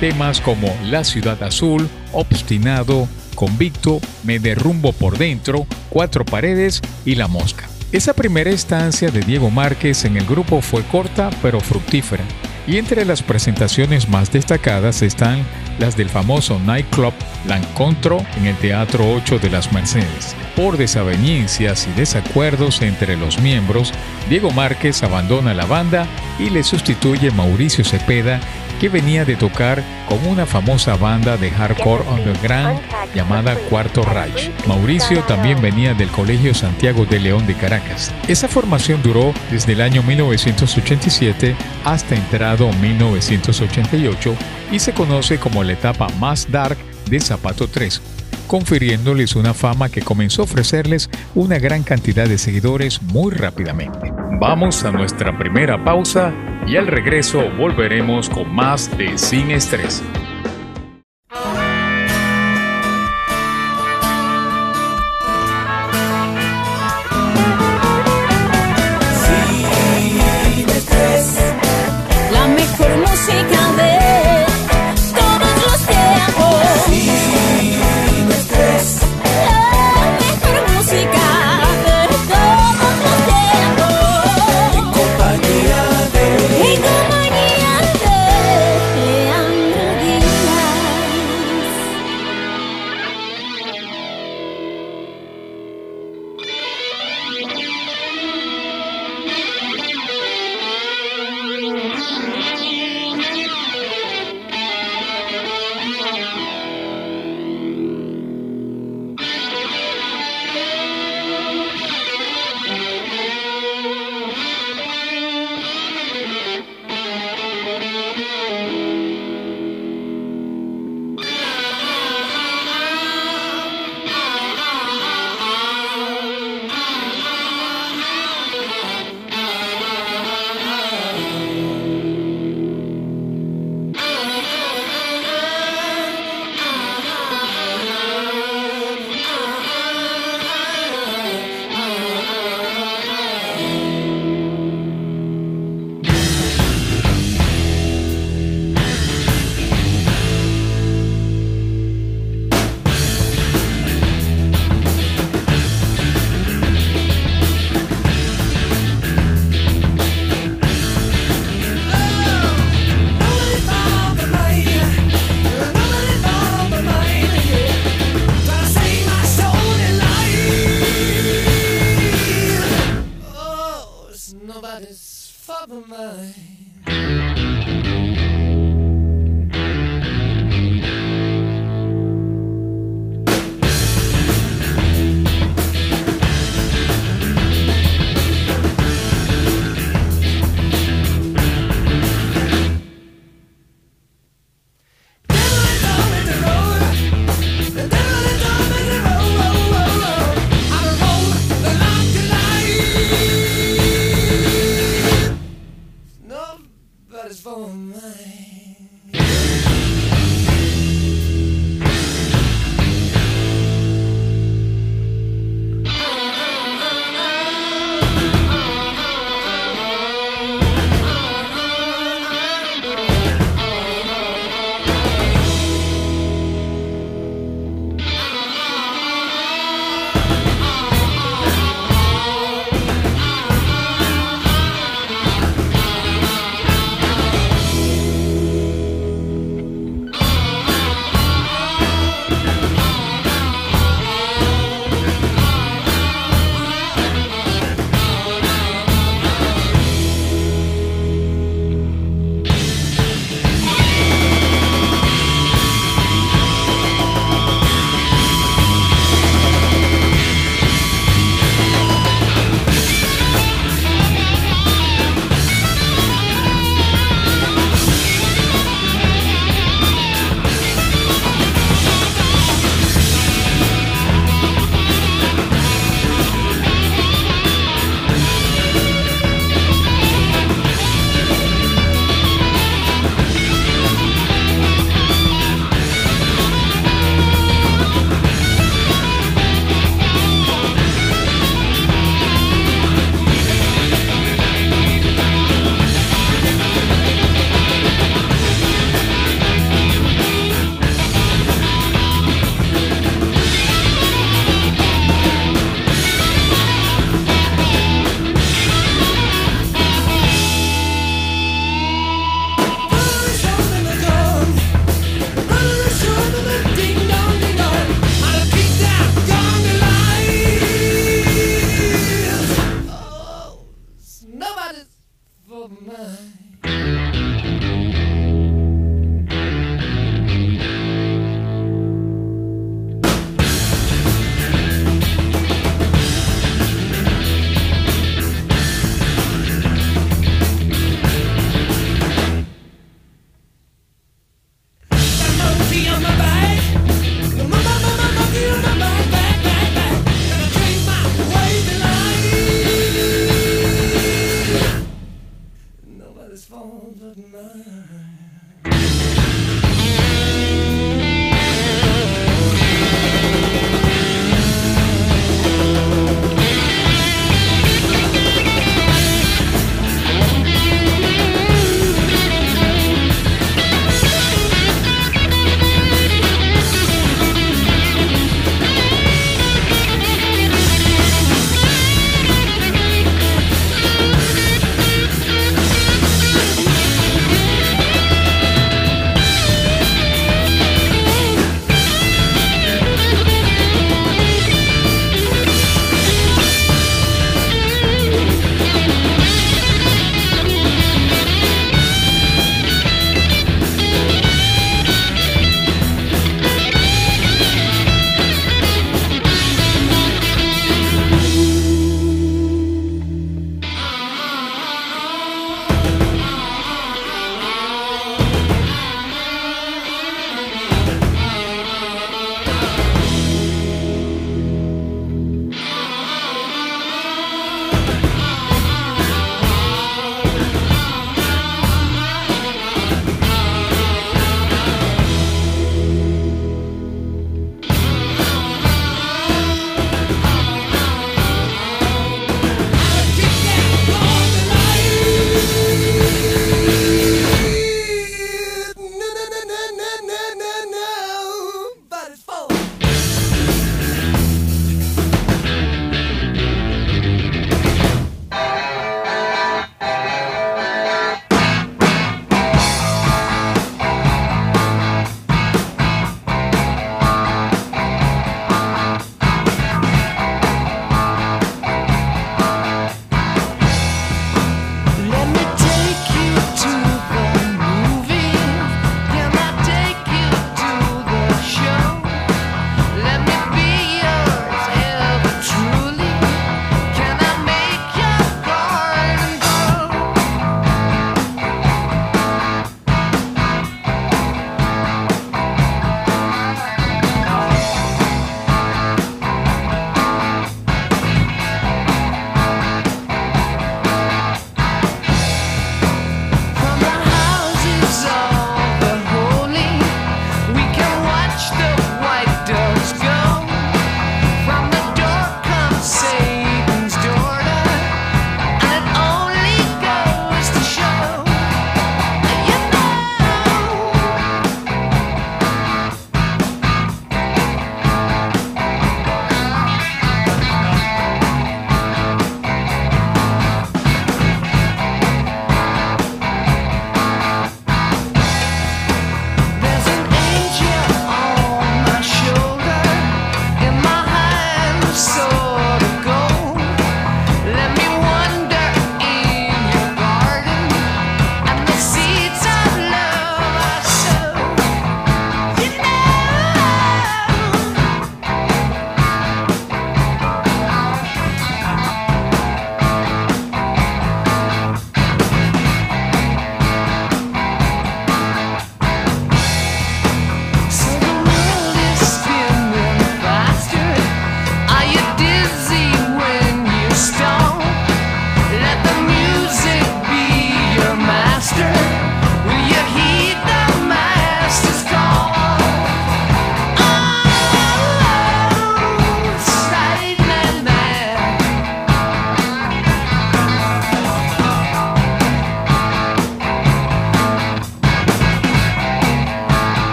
temas 0.00 0.40
como 0.40 0.74
La 0.84 1.04
Ciudad 1.04 1.42
Azul, 1.42 1.88
Obstinado, 2.12 3.08
Convicto, 3.34 4.00
Me 4.22 4.38
Derrumbo 4.38 4.92
por 4.92 5.18
Dentro, 5.18 5.66
Cuatro 5.90 6.24
Paredes 6.24 6.80
y 7.04 7.14
La 7.14 7.28
Mosca. 7.28 7.68
Esa 7.92 8.12
primera 8.12 8.50
estancia 8.50 9.10
de 9.10 9.20
Diego 9.20 9.50
Márquez 9.50 10.04
en 10.04 10.16
el 10.16 10.26
grupo 10.26 10.60
fue 10.60 10.82
corta 10.82 11.30
pero 11.42 11.60
fructífera, 11.60 12.24
y 12.66 12.78
entre 12.78 13.04
las 13.04 13.22
presentaciones 13.22 14.08
más 14.08 14.32
destacadas 14.32 15.02
están 15.02 15.44
las 15.78 15.96
del 15.96 16.08
famoso 16.08 16.58
nightclub 16.60 17.12
La 17.46 17.58
Encontro 17.58 18.24
en 18.36 18.46
el 18.46 18.56
Teatro 18.56 19.12
8 19.12 19.38
de 19.38 19.50
las 19.50 19.72
Mercedes. 19.72 20.34
Por 20.56 20.76
desavenencias 20.76 21.86
y 21.86 21.98
desacuerdos 21.98 22.80
entre 22.82 23.16
los 23.16 23.40
miembros, 23.40 23.92
Diego 24.28 24.50
Márquez 24.50 25.02
abandona 25.02 25.52
la 25.52 25.66
banda 25.66 26.06
y 26.38 26.50
le 26.50 26.62
sustituye 26.62 27.30
Mauricio 27.32 27.84
Cepeda, 27.84 28.40
que 28.80 28.88
venía 28.88 29.24
de 29.24 29.36
tocar 29.36 29.82
con 30.08 30.26
una 30.26 30.46
famosa 30.46 30.96
banda 30.96 31.36
de 31.36 31.50
hardcore 31.50 32.04
underground 32.08 32.80
llamada 33.14 33.54
Cuarto 33.70 34.02
Reich. 34.02 34.50
Mauricio 34.66 35.22
también 35.24 35.60
venía 35.60 35.94
del 35.94 36.08
Colegio 36.08 36.54
Santiago 36.54 37.04
de 37.06 37.20
León 37.20 37.46
de 37.46 37.54
Caracas. 37.54 38.12
Esa 38.28 38.48
formación 38.48 39.02
duró 39.02 39.32
desde 39.50 39.72
el 39.72 39.80
año 39.80 40.02
1987 40.02 41.56
hasta 41.84 42.14
entrado 42.14 42.72
1988 42.72 44.34
y 44.72 44.78
se 44.78 44.92
conoce 44.92 45.38
como 45.38 45.62
la 45.62 45.72
etapa 45.72 46.08
más 46.18 46.50
dark 46.50 46.78
de 47.08 47.20
Zapato 47.20 47.68
3 47.68 48.23
confiriéndoles 48.46 49.36
una 49.36 49.54
fama 49.54 49.88
que 49.88 50.02
comenzó 50.02 50.42
a 50.42 50.44
ofrecerles 50.44 51.10
una 51.34 51.58
gran 51.58 51.82
cantidad 51.82 52.28
de 52.28 52.38
seguidores 52.38 53.02
muy 53.02 53.32
rápidamente. 53.32 54.12
Vamos 54.40 54.84
a 54.84 54.90
nuestra 54.90 55.36
primera 55.38 55.82
pausa 55.84 56.32
y 56.66 56.76
al 56.76 56.86
regreso 56.86 57.42
volveremos 57.58 58.28
con 58.28 58.54
más 58.54 58.96
de 58.96 59.16
Sin 59.18 59.50
Estrés. 59.50 60.02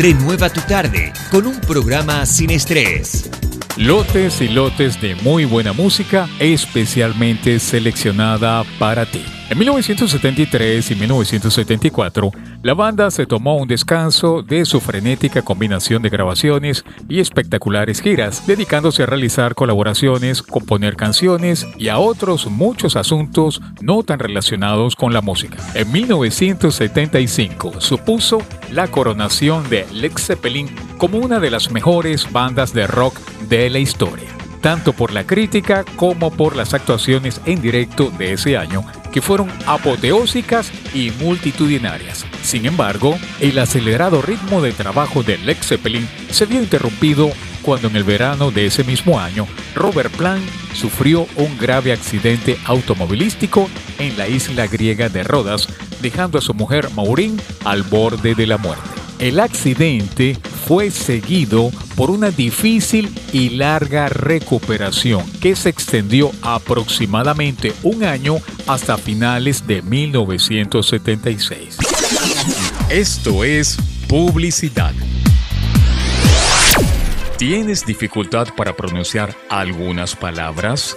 Renueva 0.00 0.48
tu 0.48 0.60
tarde 0.60 1.12
con 1.28 1.44
un 1.44 1.60
programa 1.60 2.24
sin 2.24 2.50
estrés. 2.50 3.28
Lotes 3.76 4.40
y 4.40 4.46
lotes 4.46 5.00
de 5.00 5.16
muy 5.16 5.44
buena 5.44 5.72
música 5.72 6.28
especialmente 6.38 7.58
seleccionada 7.58 8.62
para 8.78 9.06
ti. 9.06 9.24
En 9.50 9.58
1973 9.58 10.90
y 10.90 10.94
1974, 10.94 12.30
la 12.62 12.74
banda 12.74 13.10
se 13.10 13.26
tomó 13.26 13.56
un 13.56 13.66
descanso 13.66 14.42
de 14.42 14.66
su 14.66 14.80
frenética 14.80 15.42
combinación 15.42 16.02
de 16.02 16.10
grabaciones 16.10 16.84
y 17.08 17.18
espectaculares 17.18 18.00
giras, 18.00 18.46
dedicándose 18.46 19.02
a 19.02 19.06
realizar 19.06 19.54
colaboraciones, 19.54 20.42
componer 20.42 20.94
canciones 20.96 21.66
y 21.76 21.88
a 21.88 21.98
otros 21.98 22.46
muchos 22.46 22.94
asuntos 22.94 23.62
no 23.80 24.02
tan 24.02 24.18
relacionados 24.18 24.94
con 24.94 25.12
la 25.12 25.22
música. 25.22 25.56
En 25.74 25.90
1975 25.90 27.80
supuso 27.80 28.42
la 28.70 28.88
coronación 28.88 29.68
de 29.68 29.86
Led 29.92 30.12
Zeppelin 30.16 30.68
como 30.96 31.18
una 31.18 31.40
de 31.40 31.50
las 31.50 31.70
mejores 31.70 32.30
bandas 32.32 32.72
de 32.72 32.86
rock 32.86 33.18
de 33.48 33.70
la 33.70 33.78
historia 33.78 34.38
tanto 34.60 34.92
por 34.92 35.12
la 35.12 35.26
crítica 35.26 35.84
como 35.96 36.30
por 36.30 36.56
las 36.56 36.74
actuaciones 36.74 37.40
en 37.46 37.60
directo 37.60 38.10
de 38.18 38.32
ese 38.32 38.56
año, 38.56 38.84
que 39.12 39.22
fueron 39.22 39.50
apoteósicas 39.66 40.70
y 40.94 41.10
multitudinarias. 41.12 42.26
Sin 42.42 42.66
embargo, 42.66 43.18
el 43.40 43.58
acelerado 43.58 44.22
ritmo 44.22 44.60
de 44.60 44.72
trabajo 44.72 45.22
de 45.22 45.38
Led 45.38 45.58
Zeppelin 45.62 46.08
se 46.30 46.46
vio 46.46 46.60
interrumpido 46.60 47.30
cuando 47.62 47.88
en 47.88 47.96
el 47.96 48.04
verano 48.04 48.50
de 48.50 48.66
ese 48.66 48.84
mismo 48.84 49.20
año, 49.20 49.46
Robert 49.74 50.12
Plant 50.14 50.44
sufrió 50.72 51.26
un 51.36 51.58
grave 51.58 51.92
accidente 51.92 52.56
automovilístico 52.64 53.68
en 53.98 54.16
la 54.16 54.28
isla 54.28 54.66
griega 54.66 55.08
de 55.08 55.22
Rodas, 55.22 55.68
dejando 56.00 56.38
a 56.38 56.42
su 56.42 56.54
mujer 56.54 56.88
Maureen 56.94 57.40
al 57.64 57.82
borde 57.82 58.34
de 58.34 58.46
la 58.46 58.58
muerte. 58.58 58.88
El 59.18 59.40
accidente 59.40 60.38
fue 60.66 60.90
seguido 60.92 61.72
por 61.96 62.10
una 62.10 62.30
difícil 62.30 63.12
y 63.32 63.50
larga 63.50 64.08
recuperación 64.08 65.28
que 65.40 65.56
se 65.56 65.70
extendió 65.70 66.30
aproximadamente 66.42 67.72
un 67.82 68.04
año 68.04 68.36
hasta 68.68 68.96
finales 68.96 69.66
de 69.66 69.82
1976. 69.82 71.78
Esto 72.90 73.42
es 73.42 73.76
publicidad. 74.08 74.94
¿Tienes 77.38 77.84
dificultad 77.84 78.48
para 78.56 78.76
pronunciar 78.76 79.34
algunas 79.48 80.14
palabras? 80.14 80.96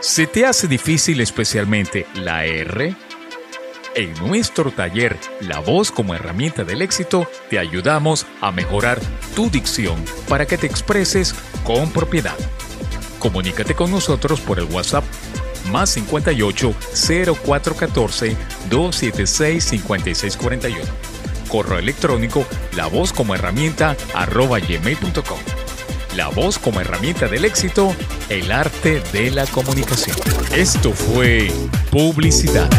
¿Se 0.00 0.26
te 0.26 0.44
hace 0.46 0.68
difícil 0.68 1.20
especialmente 1.20 2.06
la 2.14 2.44
R? 2.44 3.07
En 3.98 4.14
nuestro 4.24 4.70
taller 4.70 5.18
La 5.40 5.58
voz 5.58 5.90
como 5.90 6.14
herramienta 6.14 6.62
del 6.62 6.82
éxito, 6.82 7.28
te 7.50 7.58
ayudamos 7.58 8.28
a 8.40 8.52
mejorar 8.52 9.00
tu 9.34 9.50
dicción 9.50 9.96
para 10.28 10.46
que 10.46 10.56
te 10.56 10.68
expreses 10.68 11.34
con 11.64 11.90
propiedad. 11.90 12.36
Comunícate 13.18 13.74
con 13.74 13.90
nosotros 13.90 14.40
por 14.40 14.60
el 14.60 14.66
WhatsApp 14.66 15.02
más 15.72 15.90
58 15.90 16.72
0414 16.94 18.36
276 18.70 19.64
5641. 19.64 20.78
Correo 21.48 21.80
electrónico 21.80 22.46
la 22.76 22.86
voz 22.86 23.12
como 23.12 23.34
herramienta 23.34 23.96
arroba 24.14 24.60
gmail.com. 24.60 25.40
La 26.14 26.28
voz 26.28 26.60
como 26.60 26.80
herramienta 26.80 27.26
del 27.26 27.44
éxito, 27.44 27.92
el 28.28 28.52
arte 28.52 29.02
de 29.12 29.32
la 29.32 29.44
comunicación. 29.46 30.16
Esto 30.52 30.92
fue 30.92 31.50
publicidad. 31.90 32.70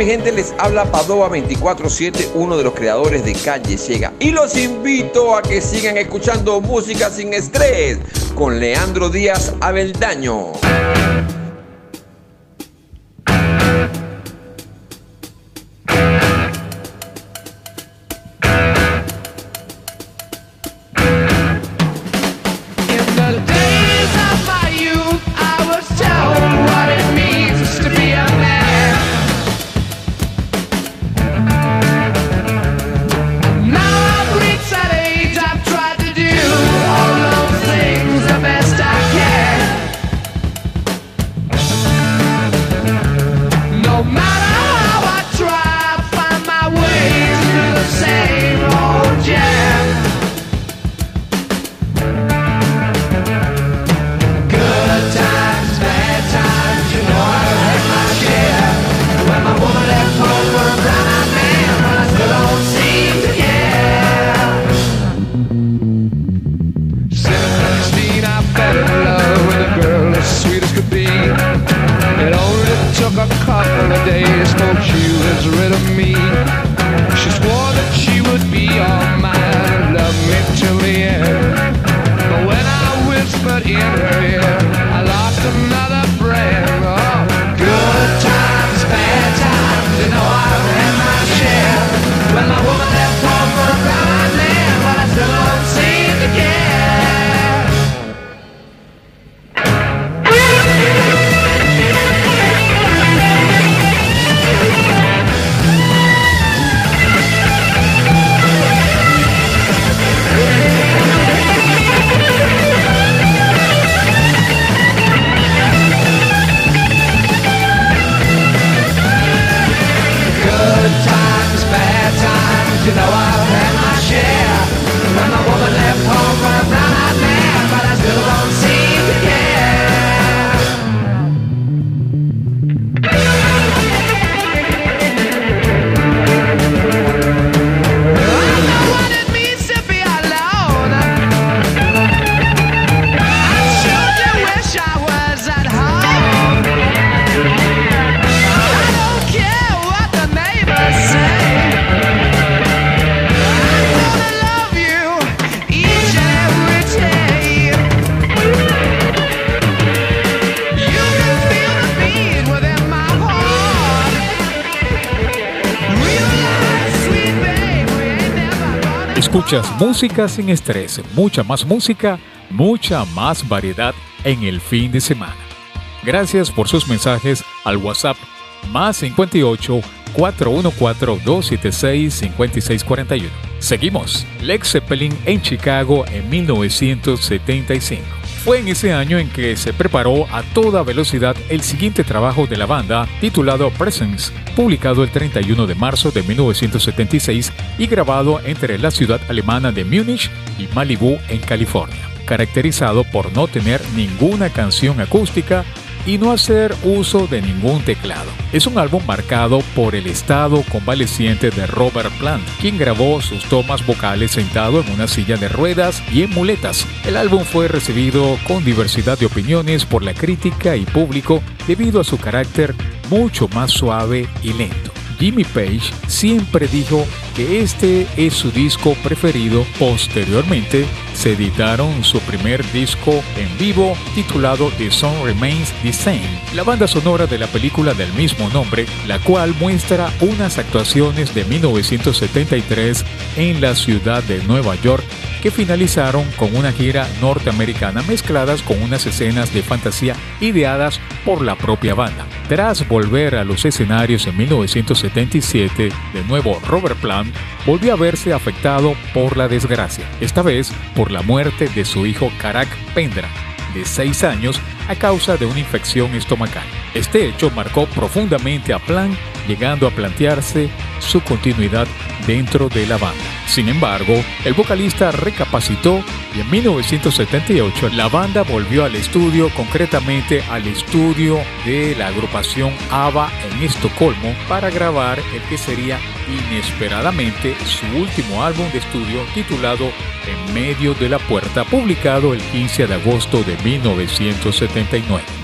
mi 0.00 0.06
gente? 0.06 0.32
Les 0.32 0.54
habla 0.56 0.90
Padova 0.90 1.28
24-7, 1.28 2.30
uno 2.34 2.56
de 2.56 2.64
los 2.64 2.72
creadores 2.72 3.22
de 3.22 3.34
Calle 3.34 3.76
Ciega. 3.76 4.14
Y 4.18 4.30
los 4.30 4.56
invito 4.56 5.36
a 5.36 5.42
que 5.42 5.60
sigan 5.60 5.98
escuchando 5.98 6.58
música 6.62 7.10
sin 7.10 7.34
estrés 7.34 7.98
con 8.34 8.58
Leandro 8.58 9.10
Díaz 9.10 9.52
Abeldaño. 9.60 10.52
Música 169.90 170.28
sin 170.28 170.48
estrés, 170.50 171.02
mucha 171.16 171.42
más 171.42 171.66
música, 171.66 172.16
mucha 172.48 173.04
más 173.06 173.48
variedad 173.48 173.92
en 174.22 174.44
el 174.44 174.60
fin 174.60 174.92
de 174.92 175.00
semana. 175.00 175.34
Gracias 176.04 176.48
por 176.48 176.68
sus 176.68 176.86
mensajes 176.86 177.42
al 177.64 177.76
WhatsApp 177.76 178.16
más 178.70 178.98
58 178.98 179.80
414 180.12 181.24
276 181.24 182.14
5641. 182.14 183.28
Seguimos. 183.58 184.24
Lex 184.40 184.70
Zeppelin 184.70 185.12
en 185.24 185.42
Chicago 185.42 186.04
en 186.06 186.30
1975. 186.30 188.04
Fue 188.44 188.60
en 188.60 188.68
ese 188.68 188.92
año 188.92 189.18
en 189.18 189.28
que 189.28 189.56
se 189.56 189.72
preparó 189.72 190.28
a 190.30 190.44
toda 190.54 190.84
velocidad 190.84 191.36
el 191.48 191.62
siguiente 191.62 192.04
trabajo 192.04 192.46
de 192.46 192.56
la 192.56 192.66
banda, 192.66 193.08
titulado 193.20 193.70
Presence, 193.70 194.32
publicado 194.60 195.02
el 195.02 195.10
31 195.10 195.66
de 195.66 195.74
marzo 195.74 196.10
de 196.10 196.22
1976 196.22 197.50
y 197.78 197.86
grabado 197.86 198.42
entre 198.44 198.76
la 198.76 198.90
ciudad 198.90 199.18
alemana 199.30 199.72
de 199.72 199.86
Múnich 199.86 200.30
y 200.58 200.66
Malibu 200.74 201.16
en 201.30 201.40
California, 201.40 202.10
caracterizado 202.26 203.04
por 203.04 203.32
no 203.32 203.48
tener 203.48 203.80
ninguna 203.96 204.50
canción 204.50 205.00
acústica 205.00 205.64
y 206.04 206.18
no 206.18 206.30
hacer 206.30 206.74
uso 206.82 207.26
de 207.26 207.40
ningún 207.40 207.82
teclado. 207.82 208.30
Es 208.52 208.66
un 208.66 208.76
álbum 208.76 209.02
marcado 209.06 209.60
por 209.74 209.94
el 209.94 210.06
estado 210.06 210.62
convaleciente 210.70 211.50
de 211.50 211.66
Robert 211.66 212.12
Plant, 212.18 212.46
quien 212.60 212.76
grabó 212.76 213.22
sus 213.22 213.44
tomas 213.44 213.86
vocales 213.86 214.32
sentado 214.32 214.80
en 214.80 214.90
una 214.90 215.08
silla 215.08 215.38
de 215.38 215.48
ruedas 215.48 216.02
y 216.12 216.22
en 216.22 216.30
muletas. 216.30 216.86
El 217.06 217.16
álbum 217.16 217.44
fue 217.44 217.66
recibido 217.66 218.38
con 218.46 218.62
diversidad 218.62 219.18
de 219.18 219.24
opiniones 219.24 219.86
por 219.86 220.02
la 220.02 220.12
crítica 220.12 220.76
y 220.76 220.84
público 220.84 221.42
debido 221.66 222.00
a 222.00 222.04
su 222.04 222.18
carácter 222.18 222.74
mucho 223.10 223.48
más 223.48 223.70
suave 223.70 224.28
y 224.42 224.52
lento. 224.52 224.92
Jimmy 225.20 225.44
Page 225.44 225.82
siempre 226.08 226.66
dijo 226.66 227.06
que 227.36 227.60
este 227.60 228.06
es 228.16 228.32
su 228.32 228.50
disco 228.50 228.96
preferido. 229.04 229.66
Posteriormente, 229.78 230.86
se 231.12 231.34
editaron 231.34 232.02
su 232.02 232.18
primer 232.20 232.64
disco 232.72 233.22
en 233.36 233.58
vivo 233.58 233.94
titulado 234.14 234.70
The 234.78 234.90
Song 234.90 235.22
Remains 235.22 235.72
the 235.82 235.92
Same, 235.92 236.40
la 236.54 236.62
banda 236.62 236.88
sonora 236.88 237.26
de 237.26 237.38
la 237.38 237.48
película 237.48 237.92
del 237.92 238.10
mismo 238.14 238.48
nombre, 238.48 238.86
la 239.06 239.18
cual 239.18 239.54
muestra 239.60 240.10
unas 240.20 240.56
actuaciones 240.56 241.34
de 241.34 241.44
1973 241.44 243.04
en 243.36 243.60
la 243.60 243.74
ciudad 243.74 244.22
de 244.22 244.42
Nueva 244.44 244.74
York 244.76 245.04
que 245.40 245.50
finalizaron 245.50 246.24
con 246.36 246.54
una 246.54 246.72
gira 246.72 247.08
norteamericana 247.20 248.02
mezcladas 248.02 248.62
con 248.62 248.80
unas 248.82 249.06
escenas 249.06 249.52
de 249.52 249.62
fantasía 249.62 250.14
ideadas 250.40 251.00
por 251.24 251.42
la 251.42 251.56
propia 251.56 251.94
banda. 251.94 252.26
Tras 252.48 252.86
volver 252.88 253.36
a 253.36 253.44
los 253.44 253.64
escenarios 253.64 254.26
en 254.26 254.36
1977, 254.36 255.90
de 256.12 256.24
nuevo 256.24 256.60
Robert 256.66 256.96
Plant 256.98 257.34
volvió 257.66 257.92
a 257.92 257.96
verse 257.96 258.32
afectado 258.32 258.94
por 259.14 259.36
la 259.36 259.48
desgracia, 259.48 260.04
esta 260.20 260.42
vez 260.42 260.72
por 260.94 261.10
la 261.10 261.22
muerte 261.22 261.68
de 261.68 261.84
su 261.84 262.06
hijo 262.06 262.30
Karak 262.40 262.68
Pendra, 262.94 263.28
de 263.74 263.84
6 263.84 264.24
años, 264.24 264.60
a 264.88 264.96
causa 264.96 265.36
de 265.36 265.46
una 265.46 265.60
infección 265.60 266.14
estomacal. 266.14 266.64
Este 266.94 267.28
hecho 267.28 267.50
marcó 267.50 267.86
profundamente 267.86 268.72
a 268.72 268.78
Plant, 268.80 269.16
llegando 269.46 269.86
a 269.86 269.90
plantearse 269.90 270.70
su 270.98 271.20
continuidad 271.22 271.86
dentro 272.26 272.68
de 272.68 272.86
la 272.86 272.98
banda. 272.98 273.24
Sin 273.46 273.68
embargo, 273.68 274.14
el 274.44 274.54
vocalista 274.54 275.10
recapacitó 275.10 276.04
y 276.34 276.40
en 276.40 276.50
1978 276.50 277.88
la 277.90 278.08
banda 278.08 278.42
volvió 278.42 278.84
al 278.84 278.94
estudio, 278.94 279.50
concretamente 279.50 280.42
al 280.50 280.66
estudio 280.68 281.38
de 281.64 281.96
la 281.96 282.08
agrupación 282.08 282.72
ABBA 282.90 283.30
en 283.50 283.62
Estocolmo, 283.64 284.34
para 284.48 284.70
grabar 284.70 285.18
el 285.34 285.42
que 285.48 285.58
sería 285.58 285.98
inesperadamente 286.28 287.56
su 287.64 287.86
último 288.00 288.44
álbum 288.44 288.70
de 288.70 288.78
estudio 288.78 289.24
titulado 289.34 289.90
En 290.26 290.54
medio 290.54 290.94
de 290.94 291.08
la 291.08 291.18
puerta, 291.18 291.64
publicado 291.64 292.34
el 292.34 292.40
15 292.40 292.86
de 292.86 292.94
agosto 292.94 293.42
de 293.42 293.56
1979. 293.64 295.39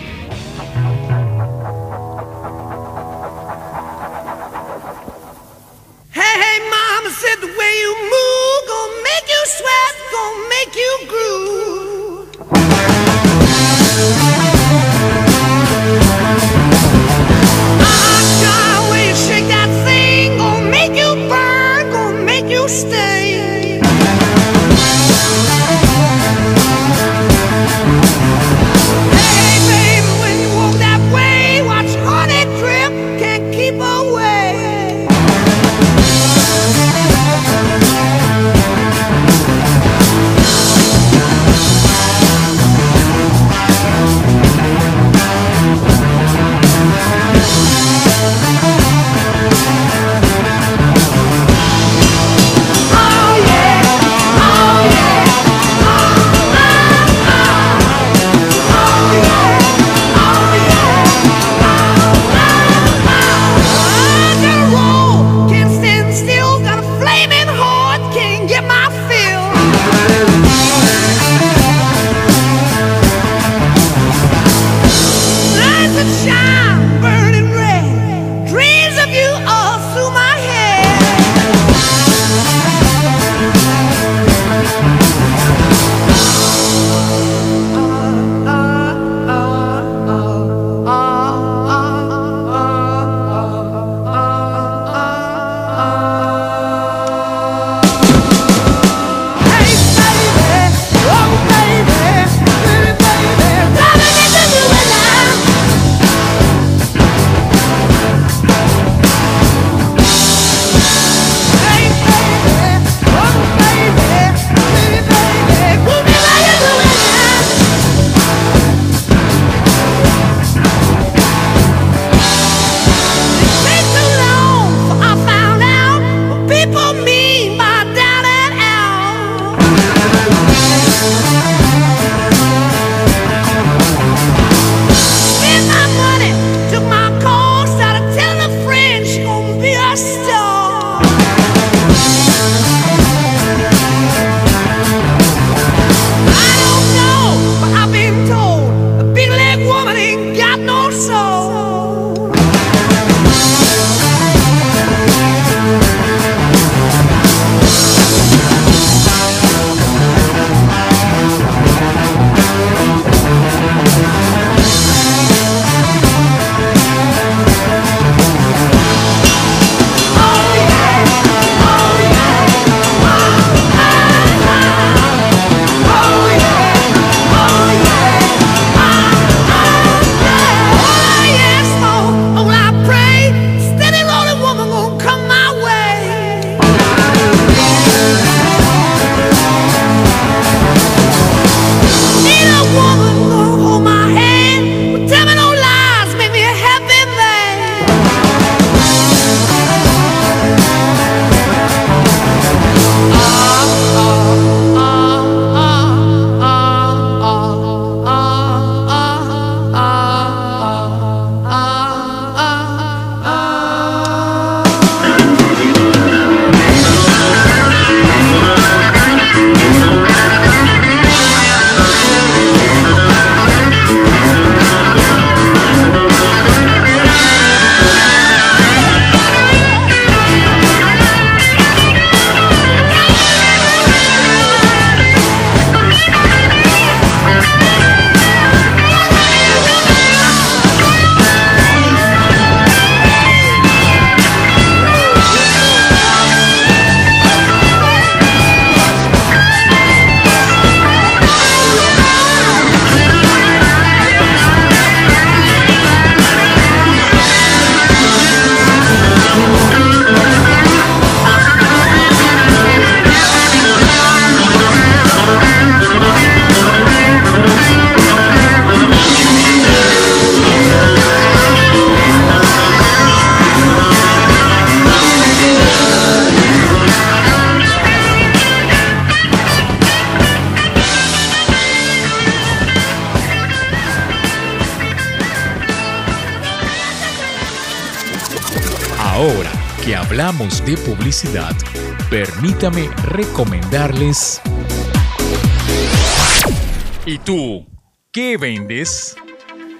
De 290.66 290.76
publicidad, 290.76 291.54
permítame 292.10 292.88
recomendarles... 293.04 294.40
¿Y 297.06 297.18
tú? 297.18 297.64
¿Qué 298.10 298.36
vendes? 298.36 299.14